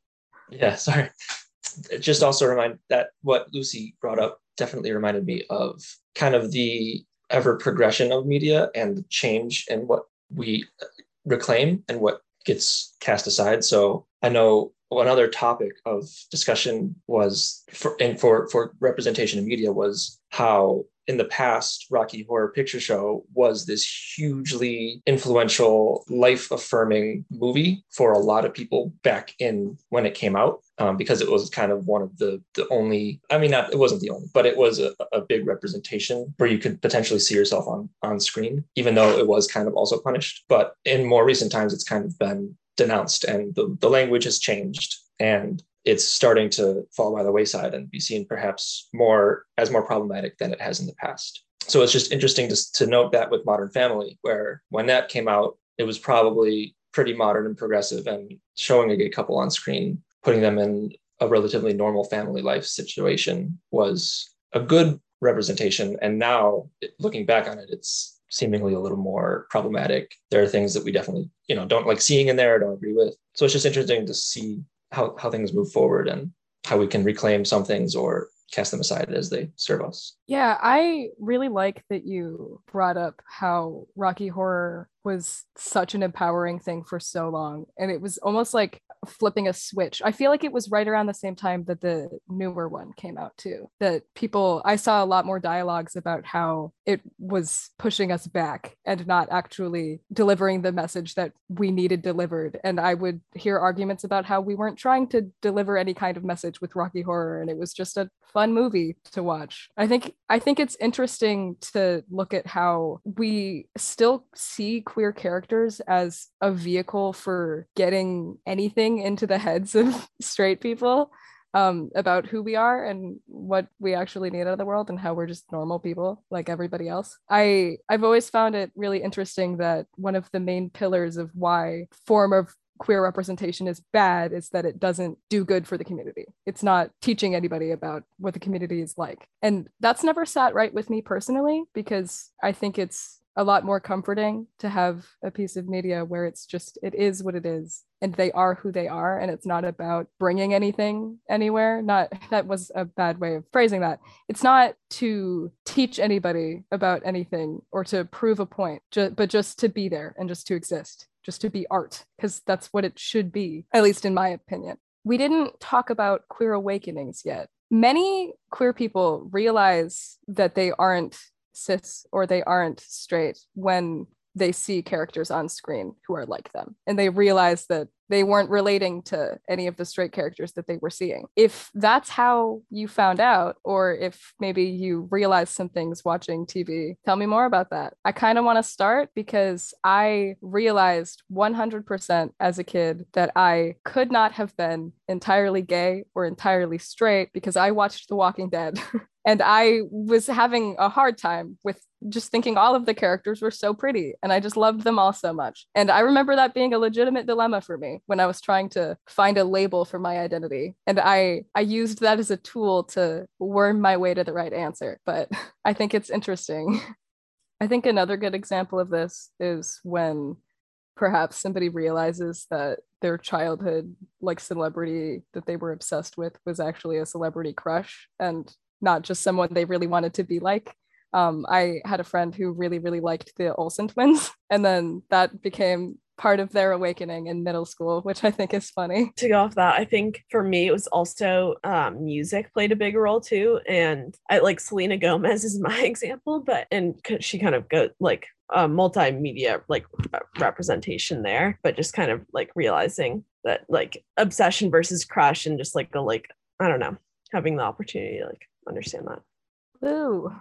yeah, 0.50 0.76
sorry. 0.76 1.10
It 1.90 1.98
just 1.98 2.22
also 2.22 2.46
remind 2.46 2.78
that 2.88 3.08
what 3.22 3.52
Lucy 3.52 3.96
brought 4.00 4.18
up 4.18 4.40
definitely 4.56 4.92
reminded 4.92 5.26
me 5.26 5.42
of 5.50 5.82
kind 6.14 6.34
of 6.34 6.52
the 6.52 7.04
ever 7.28 7.56
progression 7.56 8.12
of 8.12 8.26
media 8.26 8.70
and 8.74 8.96
the 8.96 9.04
change 9.10 9.66
in 9.68 9.80
what 9.86 10.04
we 10.34 10.64
uh, 10.80 10.86
reclaim 11.24 11.82
and 11.88 12.00
what 12.00 12.20
gets 12.46 12.94
cast 13.00 13.26
aside. 13.26 13.64
So 13.64 14.06
I 14.22 14.28
know 14.28 14.72
another 14.90 15.28
topic 15.28 15.72
of 15.84 16.08
discussion 16.30 16.94
was 17.06 17.64
for 17.72 17.96
and 18.00 18.18
for 18.18 18.48
for 18.48 18.72
representation 18.80 19.38
in 19.38 19.46
media 19.46 19.72
was 19.72 20.18
how 20.30 20.84
in 21.08 21.16
the 21.16 21.24
past 21.24 21.86
rocky 21.90 22.24
horror 22.28 22.48
picture 22.48 22.80
show 22.80 23.24
was 23.34 23.66
this 23.66 23.84
hugely 24.16 25.02
influential 25.06 26.04
life 26.08 26.50
affirming 26.50 27.24
movie 27.30 27.84
for 27.90 28.12
a 28.12 28.18
lot 28.18 28.44
of 28.44 28.54
people 28.54 28.92
back 29.02 29.34
in 29.38 29.76
when 29.88 30.06
it 30.06 30.14
came 30.14 30.36
out 30.36 30.60
um, 30.78 30.96
because 30.96 31.20
it 31.20 31.30
was 31.30 31.50
kind 31.50 31.72
of 31.72 31.86
one 31.86 32.02
of 32.02 32.16
the 32.18 32.42
the 32.54 32.66
only 32.68 33.20
i 33.30 33.38
mean 33.38 33.50
not 33.50 33.72
it 33.72 33.78
wasn't 33.78 34.00
the 34.00 34.10
only 34.10 34.28
but 34.32 34.46
it 34.46 34.56
was 34.56 34.78
a, 34.78 34.92
a 35.12 35.20
big 35.20 35.46
representation 35.46 36.34
where 36.36 36.48
you 36.48 36.58
could 36.58 36.80
potentially 36.82 37.20
see 37.20 37.34
yourself 37.34 37.66
on 37.66 37.88
on 38.02 38.20
screen 38.20 38.64
even 38.76 38.94
though 38.94 39.18
it 39.18 39.26
was 39.26 39.46
kind 39.46 39.66
of 39.66 39.74
also 39.74 39.98
punished. 39.98 40.44
But 40.48 40.74
in 40.84 41.04
more 41.04 41.24
recent 41.24 41.50
times 41.50 41.72
it's 41.72 41.84
kind 41.84 42.04
of 42.04 42.18
been 42.18 42.56
denounced 42.76 43.24
and 43.24 43.54
the, 43.54 43.76
the 43.80 43.90
language 43.90 44.24
has 44.24 44.38
changed 44.38 44.96
and 45.18 45.62
it's 45.84 46.04
starting 46.04 46.50
to 46.50 46.86
fall 46.94 47.14
by 47.14 47.22
the 47.22 47.32
wayside 47.32 47.74
and 47.74 47.90
be 47.90 48.00
seen 48.00 48.26
perhaps 48.26 48.88
more 48.92 49.44
as 49.56 49.70
more 49.70 49.82
problematic 49.82 50.36
than 50.38 50.52
it 50.52 50.60
has 50.60 50.80
in 50.80 50.86
the 50.86 50.94
past. 50.94 51.44
So 51.60 51.82
it's 51.82 51.92
just 51.92 52.12
interesting 52.12 52.48
to, 52.48 52.72
to 52.74 52.86
note 52.86 53.12
that 53.12 53.30
with 53.30 53.46
modern 53.46 53.70
family 53.70 54.18
where 54.22 54.62
when 54.70 54.86
that 54.86 55.08
came 55.08 55.28
out 55.28 55.58
it 55.78 55.84
was 55.84 55.98
probably 55.98 56.74
pretty 56.92 57.14
modern 57.14 57.46
and 57.46 57.56
progressive 57.56 58.06
and 58.06 58.32
showing 58.56 58.90
a 58.90 58.96
gay 58.96 59.10
couple 59.10 59.38
on 59.38 59.50
screen 59.50 60.02
putting 60.26 60.40
them 60.42 60.58
in 60.58 60.92
a 61.20 61.28
relatively 61.28 61.72
normal 61.72 62.02
family 62.02 62.42
life 62.42 62.64
situation 62.64 63.58
was 63.70 64.28
a 64.52 64.60
good 64.60 65.00
representation 65.20 65.96
and 66.02 66.18
now 66.18 66.68
looking 66.98 67.24
back 67.24 67.48
on 67.48 67.58
it 67.60 67.68
it's 67.70 68.20
seemingly 68.28 68.74
a 68.74 68.80
little 68.80 68.98
more 68.98 69.46
problematic. 69.50 70.16
There 70.32 70.42
are 70.42 70.48
things 70.48 70.74
that 70.74 70.84
we 70.84 70.90
definitely, 70.90 71.30
you 71.46 71.54
know, 71.54 71.64
don't 71.64 71.86
like 71.86 72.00
seeing 72.00 72.26
in 72.26 72.34
there, 72.34 72.58
don't 72.58 72.74
agree 72.74 72.92
with. 72.92 73.14
So 73.34 73.44
it's 73.44 73.54
just 73.54 73.66
interesting 73.66 74.04
to 74.04 74.14
see 74.14 74.62
how, 74.90 75.14
how 75.16 75.30
things 75.30 75.54
move 75.54 75.70
forward 75.70 76.08
and 76.08 76.32
how 76.64 76.76
we 76.76 76.88
can 76.88 77.04
reclaim 77.04 77.44
some 77.44 77.64
things 77.64 77.94
or 77.94 78.28
cast 78.50 78.72
them 78.72 78.80
aside 78.80 79.12
as 79.12 79.30
they 79.30 79.50
serve 79.54 79.82
us. 79.82 80.16
Yeah, 80.26 80.58
I 80.60 81.10
really 81.20 81.48
like 81.48 81.84
that 81.88 82.04
you 82.04 82.60
brought 82.72 82.96
up 82.96 83.22
how 83.28 83.86
Rocky 83.94 84.26
Horror 84.26 84.88
was 85.06 85.44
such 85.56 85.94
an 85.94 86.02
empowering 86.02 86.58
thing 86.58 86.82
for 86.82 86.98
so 86.98 87.28
long. 87.28 87.66
And 87.78 87.92
it 87.92 88.00
was 88.00 88.18
almost 88.18 88.52
like 88.52 88.82
flipping 89.06 89.46
a 89.46 89.52
switch. 89.52 90.02
I 90.04 90.10
feel 90.10 90.32
like 90.32 90.42
it 90.42 90.52
was 90.52 90.68
right 90.68 90.88
around 90.88 91.06
the 91.06 91.14
same 91.14 91.36
time 91.36 91.62
that 91.68 91.80
the 91.80 92.08
newer 92.28 92.68
one 92.68 92.90
came 92.96 93.16
out 93.16 93.36
too. 93.36 93.70
That 93.78 94.02
people 94.16 94.62
I 94.64 94.74
saw 94.74 95.04
a 95.04 95.06
lot 95.06 95.24
more 95.24 95.38
dialogues 95.38 95.94
about 95.94 96.26
how 96.26 96.72
it 96.86 97.02
was 97.20 97.70
pushing 97.78 98.10
us 98.10 98.26
back 98.26 98.76
and 98.84 99.06
not 99.06 99.28
actually 99.30 100.00
delivering 100.12 100.62
the 100.62 100.72
message 100.72 101.14
that 101.14 101.34
we 101.48 101.70
needed 101.70 102.02
delivered. 102.02 102.58
And 102.64 102.80
I 102.80 102.94
would 102.94 103.20
hear 103.36 103.60
arguments 103.60 104.02
about 104.02 104.24
how 104.24 104.40
we 104.40 104.56
weren't 104.56 104.76
trying 104.78 105.06
to 105.10 105.30
deliver 105.40 105.78
any 105.78 105.94
kind 105.94 106.16
of 106.16 106.24
message 106.24 106.60
with 106.60 106.74
Rocky 106.74 107.02
Horror 107.02 107.40
and 107.40 107.48
it 107.48 107.56
was 107.56 107.72
just 107.72 107.96
a 107.96 108.10
fun 108.32 108.52
movie 108.52 108.96
to 109.12 109.22
watch. 109.22 109.68
I 109.76 109.86
think 109.86 110.14
I 110.28 110.40
think 110.40 110.58
it's 110.58 110.76
interesting 110.80 111.56
to 111.72 112.02
look 112.10 112.34
at 112.34 112.46
how 112.46 113.00
we 113.04 113.68
still 113.76 114.26
see 114.34 114.80
queer 114.80 115.12
characters 115.12 115.80
as 115.80 116.28
a 116.40 116.50
vehicle 116.50 117.12
for 117.12 117.66
getting 117.76 118.38
anything 118.44 118.98
into 118.98 119.26
the 119.26 119.38
heads 119.38 119.74
of 119.74 120.08
straight 120.20 120.60
people 120.60 121.12
um, 121.54 121.90
about 121.94 122.26
who 122.26 122.42
we 122.42 122.56
are 122.56 122.84
and 122.84 123.18
what 123.26 123.68
we 123.78 123.94
actually 123.94 124.30
need 124.30 124.42
out 124.42 124.48
of 124.48 124.58
the 124.58 124.64
world 124.64 124.90
and 124.90 124.98
how 124.98 125.14
we're 125.14 125.26
just 125.26 125.50
normal 125.50 125.78
people 125.78 126.22
like 126.30 126.48
everybody 126.48 126.88
else. 126.88 127.16
I 127.30 127.78
I've 127.88 128.04
always 128.04 128.28
found 128.28 128.54
it 128.54 128.72
really 128.76 129.02
interesting 129.02 129.58
that 129.58 129.86
one 129.94 130.16
of 130.16 130.28
the 130.32 130.40
main 130.40 130.70
pillars 130.70 131.16
of 131.16 131.30
why 131.34 131.86
form 132.06 132.32
of 132.32 132.54
queer 132.78 133.02
representation 133.02 133.66
is 133.66 133.82
bad 133.92 134.32
is 134.32 134.50
that 134.50 134.64
it 134.64 134.78
doesn't 134.78 135.18
do 135.30 135.44
good 135.44 135.66
for 135.66 135.76
the 135.76 135.84
community. 135.84 136.26
It's 136.46 136.62
not 136.62 136.90
teaching 137.00 137.34
anybody 137.34 137.70
about 137.70 138.04
what 138.18 138.34
the 138.34 138.40
community 138.40 138.80
is 138.80 138.94
like. 138.96 139.28
And 139.42 139.68
that's 139.80 140.04
never 140.04 140.24
sat 140.24 140.54
right 140.54 140.72
with 140.72 140.90
me 140.90 141.02
personally 141.02 141.64
because 141.74 142.30
I 142.42 142.52
think 142.52 142.78
it's 142.78 143.20
a 143.36 143.44
lot 143.44 143.64
more 143.64 143.80
comforting 143.80 144.46
to 144.58 144.68
have 144.68 145.06
a 145.22 145.30
piece 145.30 145.56
of 145.56 145.68
media 145.68 146.04
where 146.04 146.24
it's 146.24 146.46
just 146.46 146.78
it 146.82 146.94
is 146.94 147.22
what 147.22 147.34
it 147.34 147.44
is 147.44 147.84
and 148.00 148.14
they 148.14 148.32
are 148.32 148.54
who 148.54 148.72
they 148.72 148.88
are 148.88 149.18
and 149.18 149.30
it's 149.30 149.46
not 149.46 149.64
about 149.64 150.08
bringing 150.18 150.54
anything 150.54 151.18
anywhere 151.28 151.82
not 151.82 152.10
that 152.30 152.46
was 152.46 152.72
a 152.74 152.84
bad 152.84 153.20
way 153.20 153.34
of 153.34 153.44
phrasing 153.52 153.82
that 153.82 154.00
it's 154.28 154.42
not 154.42 154.74
to 154.88 155.52
teach 155.66 155.98
anybody 155.98 156.64
about 156.72 157.02
anything 157.04 157.60
or 157.70 157.84
to 157.84 158.04
prove 158.06 158.40
a 158.40 158.46
point 158.46 158.82
ju- 158.90 159.10
but 159.10 159.28
just 159.28 159.58
to 159.58 159.68
be 159.68 159.88
there 159.88 160.14
and 160.18 160.28
just 160.28 160.46
to 160.46 160.54
exist 160.54 161.06
just 161.26 161.40
to 161.40 161.50
be 161.50 161.66
art 161.70 162.04
because 162.16 162.40
that's 162.46 162.68
what 162.68 162.84
it 162.84 162.98
should 162.98 163.32
be 163.32 163.66
at 163.74 163.82
least 163.82 164.04
in 164.04 164.14
my 164.14 164.28
opinion. 164.28 164.78
We 165.04 165.18
didn't 165.18 165.60
talk 165.60 165.90
about 165.90 166.28
queer 166.28 166.52
awakenings 166.52 167.22
yet. 167.24 167.48
Many 167.70 168.32
queer 168.50 168.72
people 168.72 169.28
realize 169.32 170.18
that 170.28 170.54
they 170.54 170.70
aren't 170.70 171.18
cis 171.52 172.06
or 172.12 172.26
they 172.26 172.42
aren't 172.44 172.80
straight 172.80 173.38
when 173.54 174.06
they 174.36 174.52
see 174.52 174.82
characters 174.82 175.30
on 175.30 175.48
screen 175.48 175.94
who 176.06 176.14
are 176.14 176.26
like 176.26 176.52
them 176.52 176.76
and 176.86 176.98
they 176.98 177.08
realize 177.08 177.66
that 177.66 177.88
they 178.08 178.22
weren't 178.22 178.50
relating 178.50 179.02
to 179.02 179.38
any 179.48 179.66
of 179.66 179.76
the 179.76 179.84
straight 179.84 180.12
characters 180.12 180.52
that 180.52 180.66
they 180.66 180.78
were 180.78 180.90
seeing. 180.90 181.26
If 181.36 181.70
that's 181.74 182.10
how 182.10 182.62
you 182.70 182.88
found 182.88 183.20
out, 183.20 183.56
or 183.64 183.94
if 183.94 184.34
maybe 184.40 184.64
you 184.64 185.08
realized 185.10 185.52
some 185.52 185.68
things 185.68 186.04
watching 186.04 186.46
TV, 186.46 186.96
tell 187.04 187.16
me 187.16 187.26
more 187.26 187.44
about 187.44 187.70
that. 187.70 187.94
I 188.04 188.12
kind 188.12 188.38
of 188.38 188.44
want 188.44 188.58
to 188.58 188.62
start 188.62 189.10
because 189.14 189.74
I 189.84 190.36
realized 190.40 191.22
100% 191.32 192.30
as 192.40 192.58
a 192.58 192.64
kid 192.64 193.06
that 193.12 193.32
I 193.36 193.76
could 193.84 194.10
not 194.10 194.32
have 194.32 194.56
been 194.56 194.92
entirely 195.08 195.62
gay 195.62 196.04
or 196.14 196.24
entirely 196.24 196.78
straight 196.78 197.32
because 197.32 197.56
I 197.56 197.70
watched 197.70 198.08
The 198.08 198.16
Walking 198.16 198.50
Dead. 198.50 198.80
and 199.26 199.42
I 199.44 199.80
was 199.90 200.28
having 200.28 200.76
a 200.78 200.88
hard 200.88 201.18
time 201.18 201.58
with 201.64 201.80
just 202.08 202.30
thinking 202.30 202.56
all 202.56 202.76
of 202.76 202.86
the 202.86 202.94
characters 202.94 203.42
were 203.42 203.50
so 203.50 203.74
pretty 203.74 204.14
and 204.22 204.32
I 204.32 204.38
just 204.38 204.56
loved 204.56 204.82
them 204.82 204.98
all 204.98 205.12
so 205.12 205.32
much. 205.32 205.66
And 205.74 205.90
I 205.90 206.00
remember 206.00 206.36
that 206.36 206.54
being 206.54 206.72
a 206.72 206.78
legitimate 206.78 207.26
dilemma 207.26 207.60
for 207.60 207.76
when 208.06 208.20
I 208.20 208.26
was 208.26 208.40
trying 208.40 208.68
to 208.70 208.96
find 209.06 209.38
a 209.38 209.44
label 209.44 209.84
for 209.84 209.98
my 209.98 210.18
identity. 210.18 210.76
And 210.86 211.00
I 211.00 211.44
I 211.54 211.60
used 211.60 212.00
that 212.00 212.18
as 212.18 212.30
a 212.30 212.36
tool 212.36 212.84
to 212.84 213.26
worm 213.38 213.80
my 213.80 213.96
way 213.96 214.14
to 214.14 214.24
the 214.24 214.32
right 214.32 214.52
answer. 214.52 215.00
But 215.06 215.30
I 215.64 215.72
think 215.72 215.94
it's 215.94 216.10
interesting. 216.10 216.80
I 217.60 217.66
think 217.66 217.86
another 217.86 218.18
good 218.18 218.34
example 218.34 218.78
of 218.78 218.90
this 218.90 219.30
is 219.40 219.80
when 219.82 220.36
perhaps 220.94 221.40
somebody 221.40 221.68
realizes 221.70 222.46
that 222.50 222.80
their 223.00 223.18
childhood 223.18 223.94
like 224.20 224.40
celebrity 224.40 225.22
that 225.32 225.46
they 225.46 225.56
were 225.56 225.72
obsessed 225.72 226.16
with 226.16 226.38
was 226.44 226.60
actually 226.60 226.98
a 226.98 227.06
celebrity 227.06 227.52
crush 227.52 228.08
and 228.18 228.54
not 228.80 229.02
just 229.02 229.22
someone 229.22 229.48
they 229.52 229.64
really 229.64 229.86
wanted 229.86 230.14
to 230.14 230.24
be 230.24 230.38
like. 230.38 230.74
Um, 231.12 231.46
I 231.48 231.80
had 231.84 232.00
a 232.00 232.04
friend 232.04 232.34
who 232.34 232.52
really, 232.52 232.78
really 232.78 233.00
liked 233.00 233.32
the 233.36 233.54
Olsen 233.54 233.88
twins, 233.88 234.30
and 234.50 234.64
then 234.64 235.02
that 235.10 235.40
became 235.40 235.98
part 236.16 236.40
of 236.40 236.50
their 236.52 236.72
awakening 236.72 237.26
in 237.26 237.42
middle 237.42 237.64
school, 237.64 238.00
which 238.02 238.24
I 238.24 238.30
think 238.30 238.54
is 238.54 238.70
funny. 238.70 239.12
To 239.16 239.28
go 239.28 239.40
off 239.40 239.54
that, 239.54 239.78
I 239.78 239.84
think 239.84 240.24
for 240.30 240.42
me 240.42 240.66
it 240.66 240.72
was 240.72 240.86
also 240.88 241.54
um, 241.64 242.04
music 242.04 242.52
played 242.52 242.72
a 242.72 242.76
big 242.76 242.94
role 242.94 243.20
too, 243.20 243.60
and 243.68 244.14
I 244.30 244.38
like 244.38 244.60
Selena 244.60 244.96
Gomez 244.96 245.44
is 245.44 245.60
my 245.60 245.80
example, 245.82 246.40
but 246.40 246.66
and 246.70 247.00
she 247.20 247.38
kind 247.38 247.54
of 247.54 247.68
go 247.68 247.88
like 248.00 248.26
uh, 248.54 248.66
multimedia 248.66 249.62
like 249.68 249.86
representation 250.38 251.22
there, 251.22 251.58
but 251.62 251.76
just 251.76 251.92
kind 251.92 252.10
of 252.10 252.22
like 252.32 252.50
realizing 252.54 253.24
that 253.44 253.64
like 253.68 254.04
obsession 254.16 254.70
versus 254.70 255.04
crush 255.04 255.46
and 255.46 255.58
just 255.58 255.74
like 255.74 255.92
the 255.92 256.00
like 256.00 256.28
I 256.60 256.68
don't 256.68 256.80
know 256.80 256.96
having 257.32 257.56
the 257.56 257.62
opportunity 257.62 258.18
to 258.18 258.26
like 258.26 258.48
understand 258.68 259.06
that. 259.08 259.88
Ooh. 259.88 260.32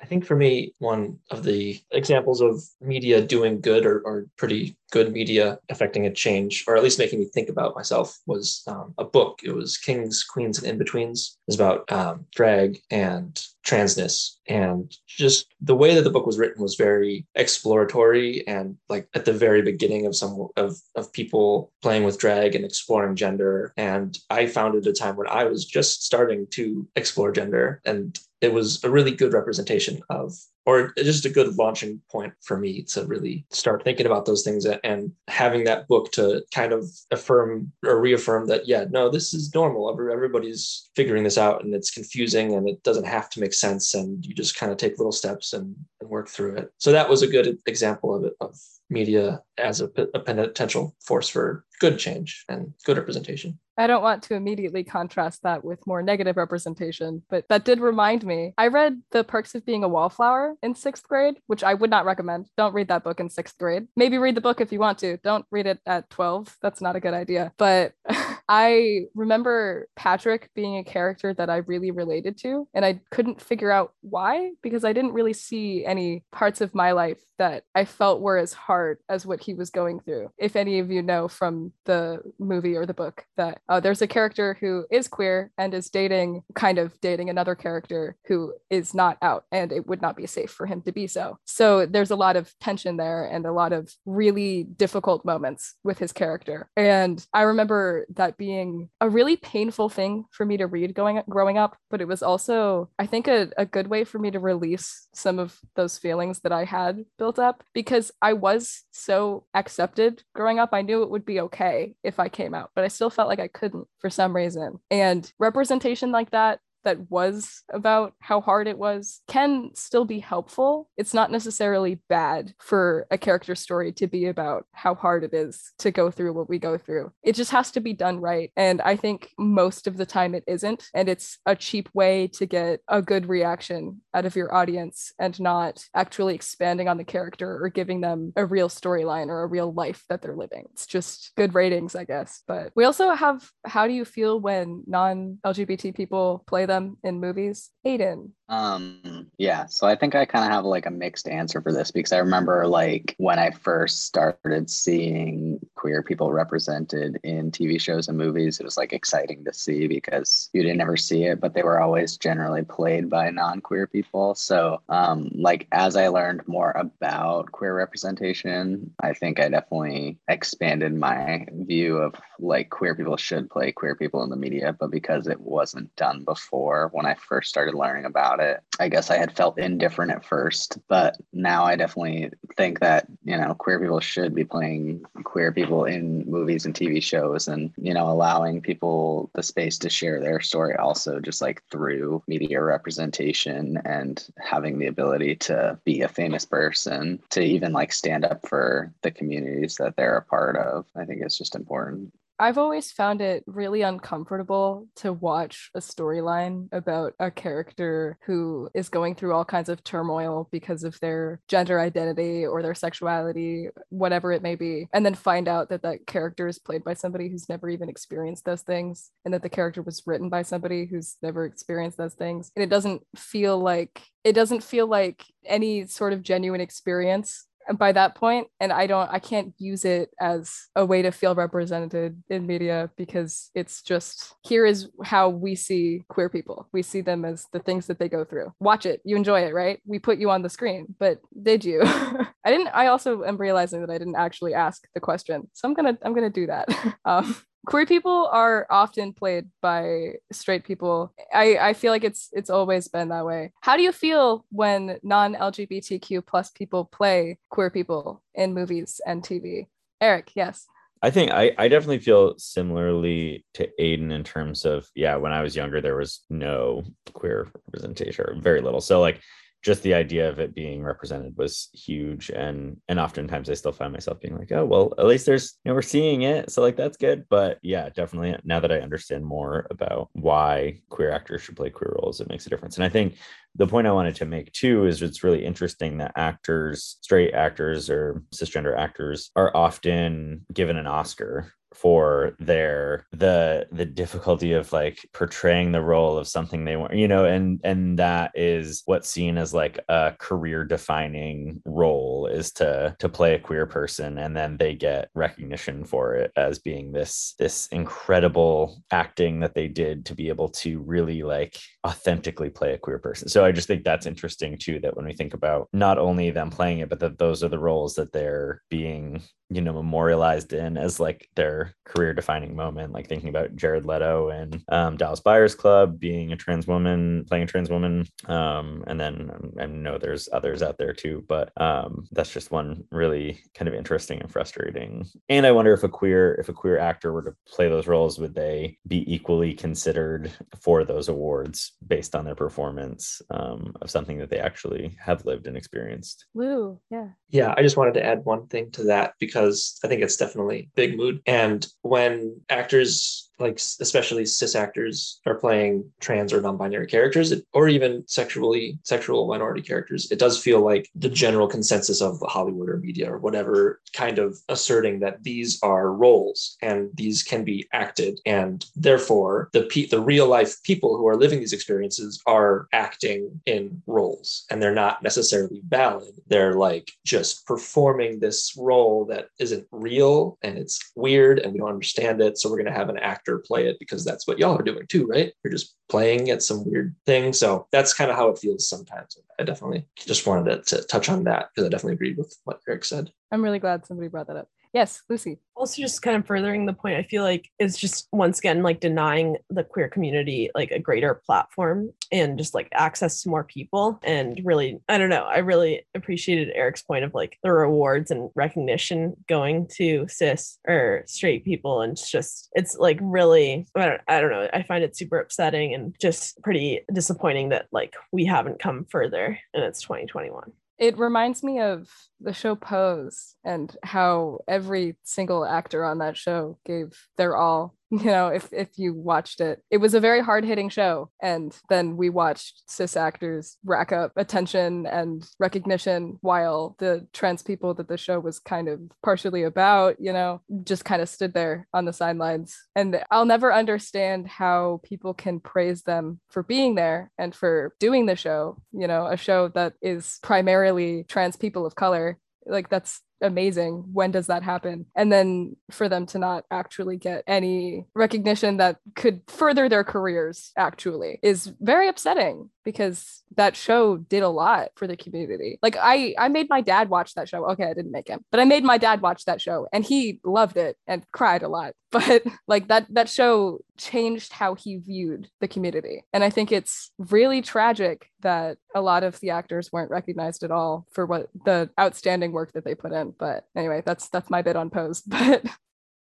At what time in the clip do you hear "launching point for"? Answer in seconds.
31.56-32.56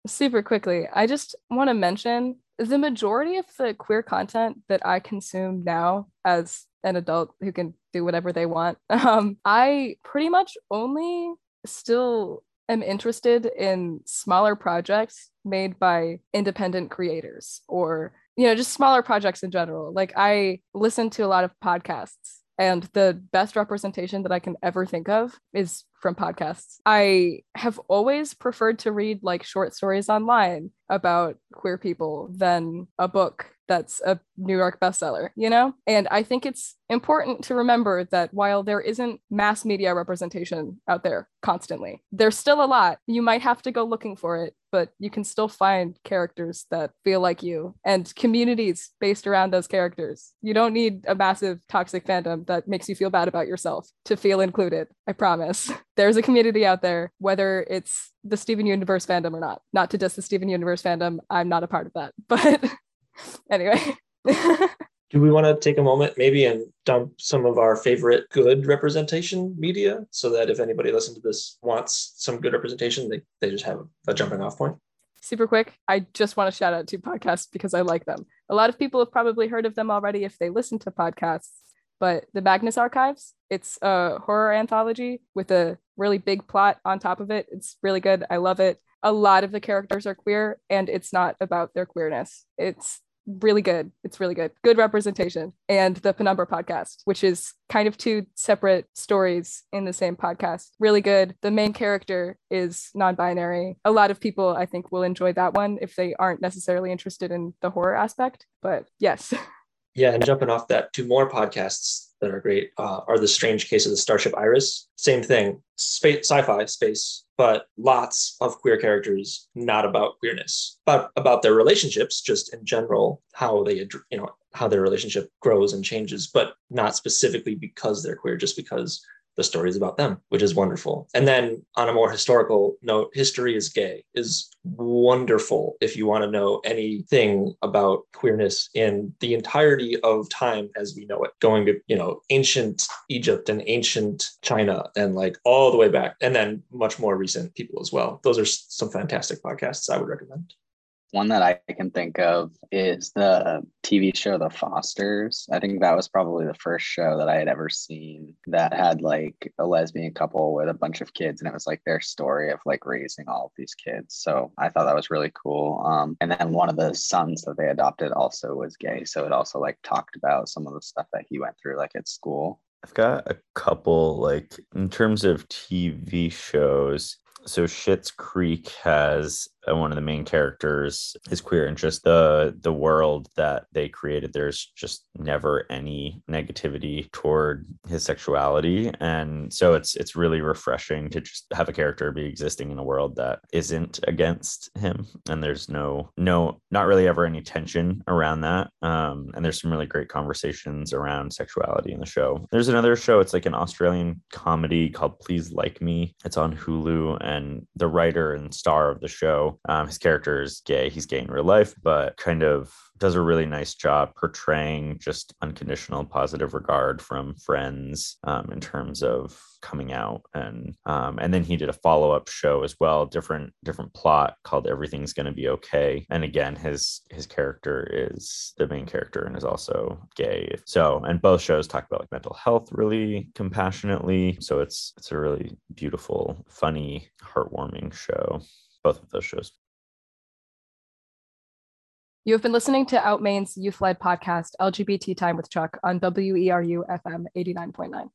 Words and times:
super 0.07 0.41
quickly, 0.43 0.87
I 0.91 1.07
just 1.07 1.35
want 1.49 1.69
to 1.69 1.73
mention 1.73 2.37
the 2.57 2.77
majority 2.77 3.37
of 3.37 3.45
the 3.57 3.73
queer 3.73 4.01
content 4.01 4.59
that 4.69 4.85
I 4.85 4.99
consume 4.99 5.63
now 5.63 6.07
as 6.23 6.65
an 6.83 6.95
adult 6.95 7.33
who 7.41 7.51
can 7.51 7.73
do 7.93 8.05
whatever 8.05 8.31
they 8.31 8.45
want, 8.45 8.77
um, 8.89 9.37
I 9.43 9.97
pretty 10.03 10.29
much 10.29 10.57
only 10.71 11.33
still 11.65 12.43
am 12.69 12.81
interested 12.81 13.45
in 13.45 14.01
smaller 14.05 14.55
projects 14.55 15.29
made 15.43 15.77
by 15.79 16.19
independent 16.33 16.89
creators 16.91 17.61
or 17.67 18.13
you 18.35 18.47
know 18.47 18.55
just 18.55 18.73
smaller 18.73 19.01
projects 19.01 19.43
in 19.43 19.51
general. 19.51 19.93
Like 19.93 20.13
i 20.15 20.59
listen 20.73 21.09
to 21.11 21.23
a 21.23 21.27
lot 21.27 21.43
of 21.43 21.51
podcasts 21.63 22.39
and 22.57 22.83
the 22.93 23.21
best 23.31 23.55
representation 23.55 24.23
that 24.23 24.31
I 24.31 24.39
can 24.39 24.55
ever 24.63 24.85
think 24.85 25.09
of 25.09 25.39
is 25.53 25.83
from 25.99 26.15
podcasts. 26.15 26.77
I 26.85 27.39
have 27.55 27.79
always 27.87 28.33
preferred 28.33 28.79
to 28.79 28.91
read 28.91 29.19
like 29.23 29.43
short 29.43 29.73
stories 29.73 30.09
online 30.09 30.71
about 30.89 31.37
queer 31.53 31.77
people 31.77 32.29
than 32.31 32.87
a 32.99 33.07
book 33.07 33.47
that's 33.67 34.01
a 34.05 34.19
New 34.37 34.55
York 34.55 34.79
bestseller, 34.79 35.29
you 35.35 35.49
know? 35.49 35.73
And 35.87 36.07
I 36.11 36.23
think 36.23 36.45
it's 36.45 36.75
important 36.89 37.43
to 37.45 37.55
remember 37.55 38.03
that 38.11 38.33
while 38.33 38.61
there 38.61 38.81
isn't 38.81 39.19
mass 39.31 39.65
media 39.65 39.95
representation 39.95 40.79
out 40.87 41.03
there 41.03 41.27
constantly, 41.41 42.03
there's 42.11 42.37
still 42.37 42.63
a 42.63 42.67
lot. 42.67 42.99
You 43.07 43.23
might 43.23 43.41
have 43.41 43.61
to 43.63 43.71
go 43.71 43.83
looking 43.83 44.15
for 44.15 44.43
it, 44.43 44.53
but 44.75 44.89
you 44.99 45.09
can 45.09 45.23
still 45.23 45.47
find 45.47 45.97
characters 46.03 46.65
that 46.69 46.91
feel 47.05 47.21
like 47.21 47.41
you 47.41 47.75
and 47.85 48.13
communities 48.13 48.89
based 48.99 49.25
around 49.25 49.53
those 49.53 49.67
characters. 49.67 50.33
You 50.41 50.53
don't 50.53 50.73
need 50.73 51.05
a 51.07 51.15
massive 51.15 51.61
toxic 51.69 52.05
fandom 52.05 52.45
that 52.47 52.67
makes 52.67 52.89
you 52.89 52.95
feel 52.95 53.09
bad 53.09 53.29
about 53.29 53.47
yourself 53.47 53.87
to 54.03 54.17
feel 54.17 54.41
included. 54.41 54.89
I 55.07 55.13
promise. 55.13 55.71
There's 55.95 56.17
a 56.17 56.21
community 56.21 56.65
out 56.65 56.81
there, 56.81 57.13
whether 57.19 57.65
it's 57.69 58.11
the 58.25 58.35
Steven 58.35 58.65
Universe 58.65 59.05
fandom 59.05 59.33
or 59.33 59.39
not. 59.39 59.61
Not 59.71 59.91
to 59.91 59.97
diss 59.97 60.17
the 60.17 60.21
Steven 60.21 60.49
Universe 60.49 60.83
fandom, 60.83 61.19
I'm 61.29 61.47
not 61.47 61.63
a 61.63 61.67
part 61.67 61.87
of 61.87 61.93
that. 61.93 62.13
But 62.27 62.69
anyway. 63.49 63.95
Do 65.15 65.21
we 65.21 65.31
want 65.31 65.45
to 65.45 65.55
take 65.55 65.77
a 65.77 65.81
moment 65.81 66.17
maybe 66.17 66.43
and 66.43 66.65
dump 66.83 67.13
some 67.21 67.45
of 67.45 67.57
our 67.57 67.77
favorite 67.77 68.29
good 68.31 68.65
representation 68.65 69.55
media 69.57 70.05
so 70.11 70.29
that 70.31 70.49
if 70.49 70.59
anybody 70.59 70.91
listening 70.91 71.21
to 71.21 71.25
this 71.25 71.57
wants 71.61 72.15
some 72.17 72.41
good 72.41 72.51
representation, 72.51 73.07
they, 73.07 73.21
they 73.39 73.49
just 73.49 73.63
have 73.63 73.79
a 74.09 74.13
jumping 74.13 74.41
off 74.41 74.57
point? 74.57 74.75
Super 75.21 75.47
quick, 75.47 75.79
I 75.87 76.05
just 76.13 76.35
want 76.35 76.51
to 76.51 76.57
shout 76.57 76.73
out 76.73 76.87
two 76.87 76.99
podcasts 76.99 77.47
because 77.49 77.73
I 77.73 77.79
like 77.79 78.03
them. 78.03 78.25
A 78.49 78.55
lot 78.55 78.69
of 78.69 78.77
people 78.77 78.99
have 78.99 79.09
probably 79.09 79.47
heard 79.47 79.65
of 79.65 79.73
them 79.73 79.89
already 79.89 80.25
if 80.25 80.37
they 80.37 80.49
listen 80.49 80.79
to 80.79 80.91
podcasts, 80.91 81.51
but 81.97 82.25
the 82.33 82.41
Magnus 82.41 82.77
Archives, 82.77 83.35
it's 83.49 83.79
a 83.81 84.19
horror 84.19 84.51
anthology 84.51 85.21
with 85.33 85.49
a 85.49 85.77
really 85.95 86.17
big 86.17 86.45
plot 86.45 86.79
on 86.83 86.99
top 86.99 87.21
of 87.21 87.31
it. 87.31 87.47
It's 87.53 87.77
really 87.81 88.01
good. 88.01 88.25
I 88.29 88.35
love 88.35 88.59
it. 88.59 88.81
A 89.01 89.13
lot 89.13 89.45
of 89.45 89.53
the 89.53 89.61
characters 89.61 90.05
are 90.05 90.13
queer 90.13 90.59
and 90.69 90.89
it's 90.89 91.13
not 91.13 91.37
about 91.39 91.73
their 91.73 91.85
queerness. 91.85 92.43
It's 92.57 92.99
really 93.27 93.61
good. 93.61 93.91
It's 94.03 94.19
really 94.19 94.35
good. 94.35 94.51
Good 94.63 94.77
representation. 94.77 95.53
And 95.67 95.97
the 95.97 96.13
Penumbra 96.13 96.47
podcast, 96.47 97.01
which 97.05 97.23
is 97.23 97.53
kind 97.69 97.87
of 97.87 97.97
two 97.97 98.25
separate 98.35 98.87
stories 98.93 99.63
in 99.71 99.85
the 99.85 99.93
same 99.93 100.15
podcast. 100.15 100.69
Really 100.79 101.01
good. 101.01 101.35
The 101.41 101.51
main 101.51 101.73
character 101.73 102.37
is 102.49 102.89
non 102.93 103.15
binary. 103.15 103.77
A 103.85 103.91
lot 103.91 104.11
of 104.11 104.19
people, 104.19 104.49
I 104.49 104.65
think, 104.65 104.91
will 104.91 105.03
enjoy 105.03 105.33
that 105.33 105.53
one 105.53 105.77
if 105.81 105.95
they 105.95 106.13
aren't 106.15 106.41
necessarily 106.41 106.91
interested 106.91 107.31
in 107.31 107.53
the 107.61 107.69
horror 107.69 107.95
aspect. 107.95 108.45
But 108.61 108.87
yes. 108.99 109.33
Yeah. 109.97 110.11
And 110.11 110.25
jumping 110.25 110.49
off 110.49 110.67
that, 110.67 110.91
two 110.91 111.07
more 111.07 111.29
podcasts 111.29 112.09
that 112.25 112.33
are 112.33 112.41
great 112.41 112.71
uh, 112.77 113.01
are 113.07 113.19
The 113.19 113.27
Strange 113.27 113.69
Case 113.69 113.85
of 113.85 113.91
the 113.91 113.97
Starship 113.97 114.35
Iris. 114.35 114.87
Same 114.95 115.21
thing, 115.21 115.61
space, 115.75 116.29
sci 116.29 116.41
fi, 116.41 116.65
space, 116.65 117.25
but 117.37 117.67
lots 117.77 118.35
of 118.41 118.59
queer 118.59 118.77
characters, 118.77 119.47
not 119.53 119.85
about 119.85 120.19
queerness, 120.19 120.79
but 120.85 121.11
about 121.15 121.43
their 121.43 121.53
relationships, 121.53 122.21
just 122.21 122.53
in 122.53 122.65
general, 122.65 123.21
how 123.33 123.63
they, 123.63 123.87
you 124.09 124.17
know, 124.17 124.29
how 124.53 124.67
their 124.67 124.81
relationship 124.81 125.29
grows 125.41 125.73
and 125.73 125.83
changes, 125.83 126.27
but 126.27 126.55
not 126.69 126.95
specifically 126.95 127.55
because 127.55 128.01
they're 128.01 128.15
queer, 128.15 128.37
just 128.37 128.55
because 128.55 129.05
the 129.35 129.43
stories 129.43 129.75
about 129.75 129.97
them, 129.97 130.21
which 130.29 130.41
is 130.41 130.55
wonderful. 130.55 131.07
And 131.13 131.27
then 131.27 131.65
on 131.75 131.89
a 131.89 131.93
more 131.93 132.11
historical 132.11 132.77
note, 132.81 133.11
History 133.13 133.55
is 133.55 133.69
Gay 133.69 134.03
is 134.13 134.49
wonderful 134.63 135.75
if 135.81 135.95
you 135.95 136.05
want 136.05 136.23
to 136.23 136.31
know 136.31 136.61
anything 136.65 137.53
about 137.61 138.03
queerness 138.13 138.69
in 138.73 139.13
the 139.19 139.33
entirety 139.33 139.99
of 140.01 140.29
time 140.29 140.69
as 140.75 140.95
we 140.95 141.05
know 141.05 141.23
it, 141.23 141.31
going 141.39 141.65
to, 141.65 141.79
you 141.87 141.95
know, 141.95 142.21
ancient 142.29 142.87
Egypt 143.09 143.49
and 143.49 143.63
ancient 143.65 144.29
China 144.41 144.89
and 144.95 145.15
like 145.15 145.37
all 145.43 145.71
the 145.71 145.77
way 145.77 145.89
back, 145.89 146.15
and 146.21 146.35
then 146.35 146.63
much 146.71 146.99
more 146.99 147.17
recent 147.17 147.53
people 147.55 147.81
as 147.81 147.91
well. 147.91 148.19
Those 148.23 148.39
are 148.39 148.45
some 148.45 148.89
fantastic 148.89 149.41
podcasts 149.43 149.89
I 149.89 149.97
would 149.97 150.09
recommend. 150.09 150.53
One 151.15 151.29
that 151.29 151.41
I 151.41 151.73
can 151.73 151.91
think 151.91 152.19
of 152.19 152.51
is 152.73 153.13
the 153.15 153.65
TV 153.83 154.13
show 154.13 154.37
The 154.37 154.49
Fosters. 154.49 155.47
I 155.49 155.59
think 155.61 155.79
that 155.79 155.95
was 155.95 156.09
probably 156.09 156.45
the 156.45 156.53
first 156.55 156.85
show 156.85 157.17
that 157.17 157.29
I 157.29 157.35
had 157.35 157.47
ever 157.47 157.69
seen 157.69 158.33
that 158.47 158.73
had 158.73 159.01
like 159.01 159.53
a 159.57 159.65
lesbian 159.65 160.13
couple 160.13 160.53
with 160.53 160.67
a 160.67 160.73
bunch 160.73 160.99
of 160.99 161.13
kids, 161.13 161.39
and 161.39 161.47
it 161.47 161.53
was 161.53 161.67
like 161.67 161.81
their 161.85 162.01
story 162.01 162.51
of 162.51 162.59
like 162.65 162.85
raising 162.85 163.29
all 163.29 163.45
of 163.45 163.51
these 163.55 163.73
kids. 163.75 164.13
So 164.13 164.51
I 164.57 164.67
thought 164.67 164.87
that 164.87 164.95
was 164.95 165.09
really 165.09 165.31
cool. 165.33 165.81
Um, 165.85 166.17
and 166.19 166.31
then 166.31 166.51
one 166.51 166.67
of 166.67 166.75
the 166.75 166.93
sons 166.93 167.43
that 167.43 167.55
they 167.55 167.69
adopted 167.69 168.11
also 168.11 168.53
was 168.53 168.75
gay, 168.75 169.05
so 169.05 169.25
it 169.25 169.31
also 169.31 169.57
like 169.57 169.77
talked 169.83 170.17
about 170.17 170.49
some 170.49 170.67
of 170.67 170.73
the 170.73 170.81
stuff 170.81 171.07
that 171.13 171.23
he 171.29 171.39
went 171.39 171.55
through 171.61 171.77
like 171.77 171.91
at 171.95 172.09
school. 172.09 172.59
I've 172.83 172.93
got 172.93 173.31
a 173.31 173.37
couple 173.53 174.17
like 174.17 174.59
in 174.75 174.89
terms 174.89 175.23
of 175.23 175.47
TV 175.47 176.29
shows. 176.29 177.19
So 177.45 177.65
Schitt's 177.65 178.09
Creek 178.09 178.69
has 178.83 179.47
one 179.67 179.91
of 179.91 179.95
the 179.95 180.01
main 180.01 180.25
characters 180.25 181.15
is 181.31 181.41
queer 181.41 181.65
just 181.75 182.03
the 182.03 182.55
the 182.61 182.73
world 182.73 183.27
that 183.35 183.65
they 183.73 183.89
created 183.89 184.33
there's 184.33 184.71
just 184.75 185.05
never 185.17 185.65
any 185.69 186.21
negativity 186.29 187.11
toward 187.11 187.65
his 187.87 188.03
sexuality. 188.03 188.91
And 188.99 189.51
so 189.53 189.73
it's 189.73 189.95
it's 189.95 190.15
really 190.15 190.41
refreshing 190.41 191.09
to 191.09 191.21
just 191.21 191.45
have 191.53 191.69
a 191.69 191.73
character 191.73 192.11
be 192.11 192.25
existing 192.25 192.71
in 192.71 192.79
a 192.79 192.83
world 192.83 193.15
that 193.17 193.39
isn't 193.51 193.99
against 194.07 194.69
him. 194.77 195.07
And 195.29 195.43
there's 195.43 195.69
no 195.69 196.11
no 196.17 196.61
not 196.71 196.87
really 196.87 197.07
ever 197.07 197.25
any 197.25 197.41
tension 197.41 198.03
around 198.07 198.41
that. 198.41 198.69
Um, 198.81 199.31
and 199.33 199.43
there's 199.43 199.61
some 199.61 199.71
really 199.71 199.85
great 199.85 200.09
conversations 200.09 200.93
around 200.93 201.33
sexuality 201.33 201.91
in 201.91 201.99
the 201.99 202.05
show. 202.05 202.47
There's 202.51 202.67
another 202.67 202.95
show 202.95 203.19
it's 203.19 203.33
like 203.33 203.45
an 203.45 203.55
australian 203.55 204.21
comedy 204.31 204.89
called 204.89 205.19
please 205.19 205.51
like 205.51 205.81
me. 205.81 206.15
It's 206.23 206.37
on 206.37 206.55
hulu 206.55 207.17
and 207.21 207.65
the 207.75 207.87
writer 207.87 208.33
and 208.33 208.53
star 208.53 208.89
of 208.91 209.01
the 209.01 209.07
show 209.07 209.54
um, 209.67 209.87
his 209.87 209.97
character 209.97 210.41
is 210.41 210.61
gay. 210.65 210.89
He's 210.89 211.05
gay 211.05 211.19
in 211.19 211.27
real 211.27 211.43
life, 211.43 211.73
but 211.81 212.17
kind 212.17 212.43
of 212.43 212.73
does 212.97 213.15
a 213.15 213.21
really 213.21 213.45
nice 213.45 213.73
job 213.73 214.15
portraying 214.15 214.97
just 214.99 215.33
unconditional 215.41 216.05
positive 216.05 216.53
regard 216.53 217.01
from 217.01 217.35
friends 217.35 218.17
um, 218.23 218.49
in 218.51 218.59
terms 218.59 219.03
of 219.03 219.39
coming 219.61 219.91
out. 219.91 220.21
And 220.33 220.75
um, 220.85 221.17
and 221.19 221.33
then 221.33 221.43
he 221.43 221.57
did 221.57 221.69
a 221.69 221.73
follow-up 221.73 222.29
show 222.29 222.63
as 222.63 222.75
well 222.79 223.05
different 223.05 223.51
different 223.63 223.93
plot 223.93 224.35
called 224.43 224.67
everything's 224.67 225.13
gonna 225.13 225.31
be 225.31 225.49
okay. 225.49 226.05
And 226.09 226.23
again 226.23 226.55
his 226.55 227.01
his 227.09 227.25
character 227.25 227.87
is 227.91 228.53
the 228.57 228.67
main 228.67 228.85
character 228.85 229.23
and 229.23 229.35
is 229.35 229.43
also 229.43 229.99
gay. 230.15 230.55
So 230.65 231.03
and 231.05 231.21
both 231.21 231.41
shows 231.41 231.67
talk 231.67 231.87
about 231.87 232.01
like 232.01 232.11
mental 232.11 232.35
health 232.35 232.69
really 232.71 233.29
compassionately. 233.35 234.37
So 234.39 234.59
it's 234.59 234.93
it's 234.97 235.11
a 235.11 235.17
really 235.17 235.57
beautiful 235.73 236.45
funny 236.47 237.09
heartwarming 237.23 237.93
show 237.93 238.41
both 238.85 239.01
of 239.01 239.09
those 239.09 239.25
shows. 239.25 239.51
You 242.23 242.33
have 242.33 242.43
been 242.43 242.51
listening 242.51 242.85
to 242.87 243.07
OUT 243.07 243.21
Maine's 243.21 243.57
youth 243.57 243.81
led 243.81 243.99
podcast, 243.99 244.51
LGBT 244.61 245.17
Time 245.17 245.37
with 245.37 245.49
Chuck, 245.49 245.79
on 245.83 245.99
WERU 245.99 246.83
FM 246.87 247.25
89.9. 247.35 248.09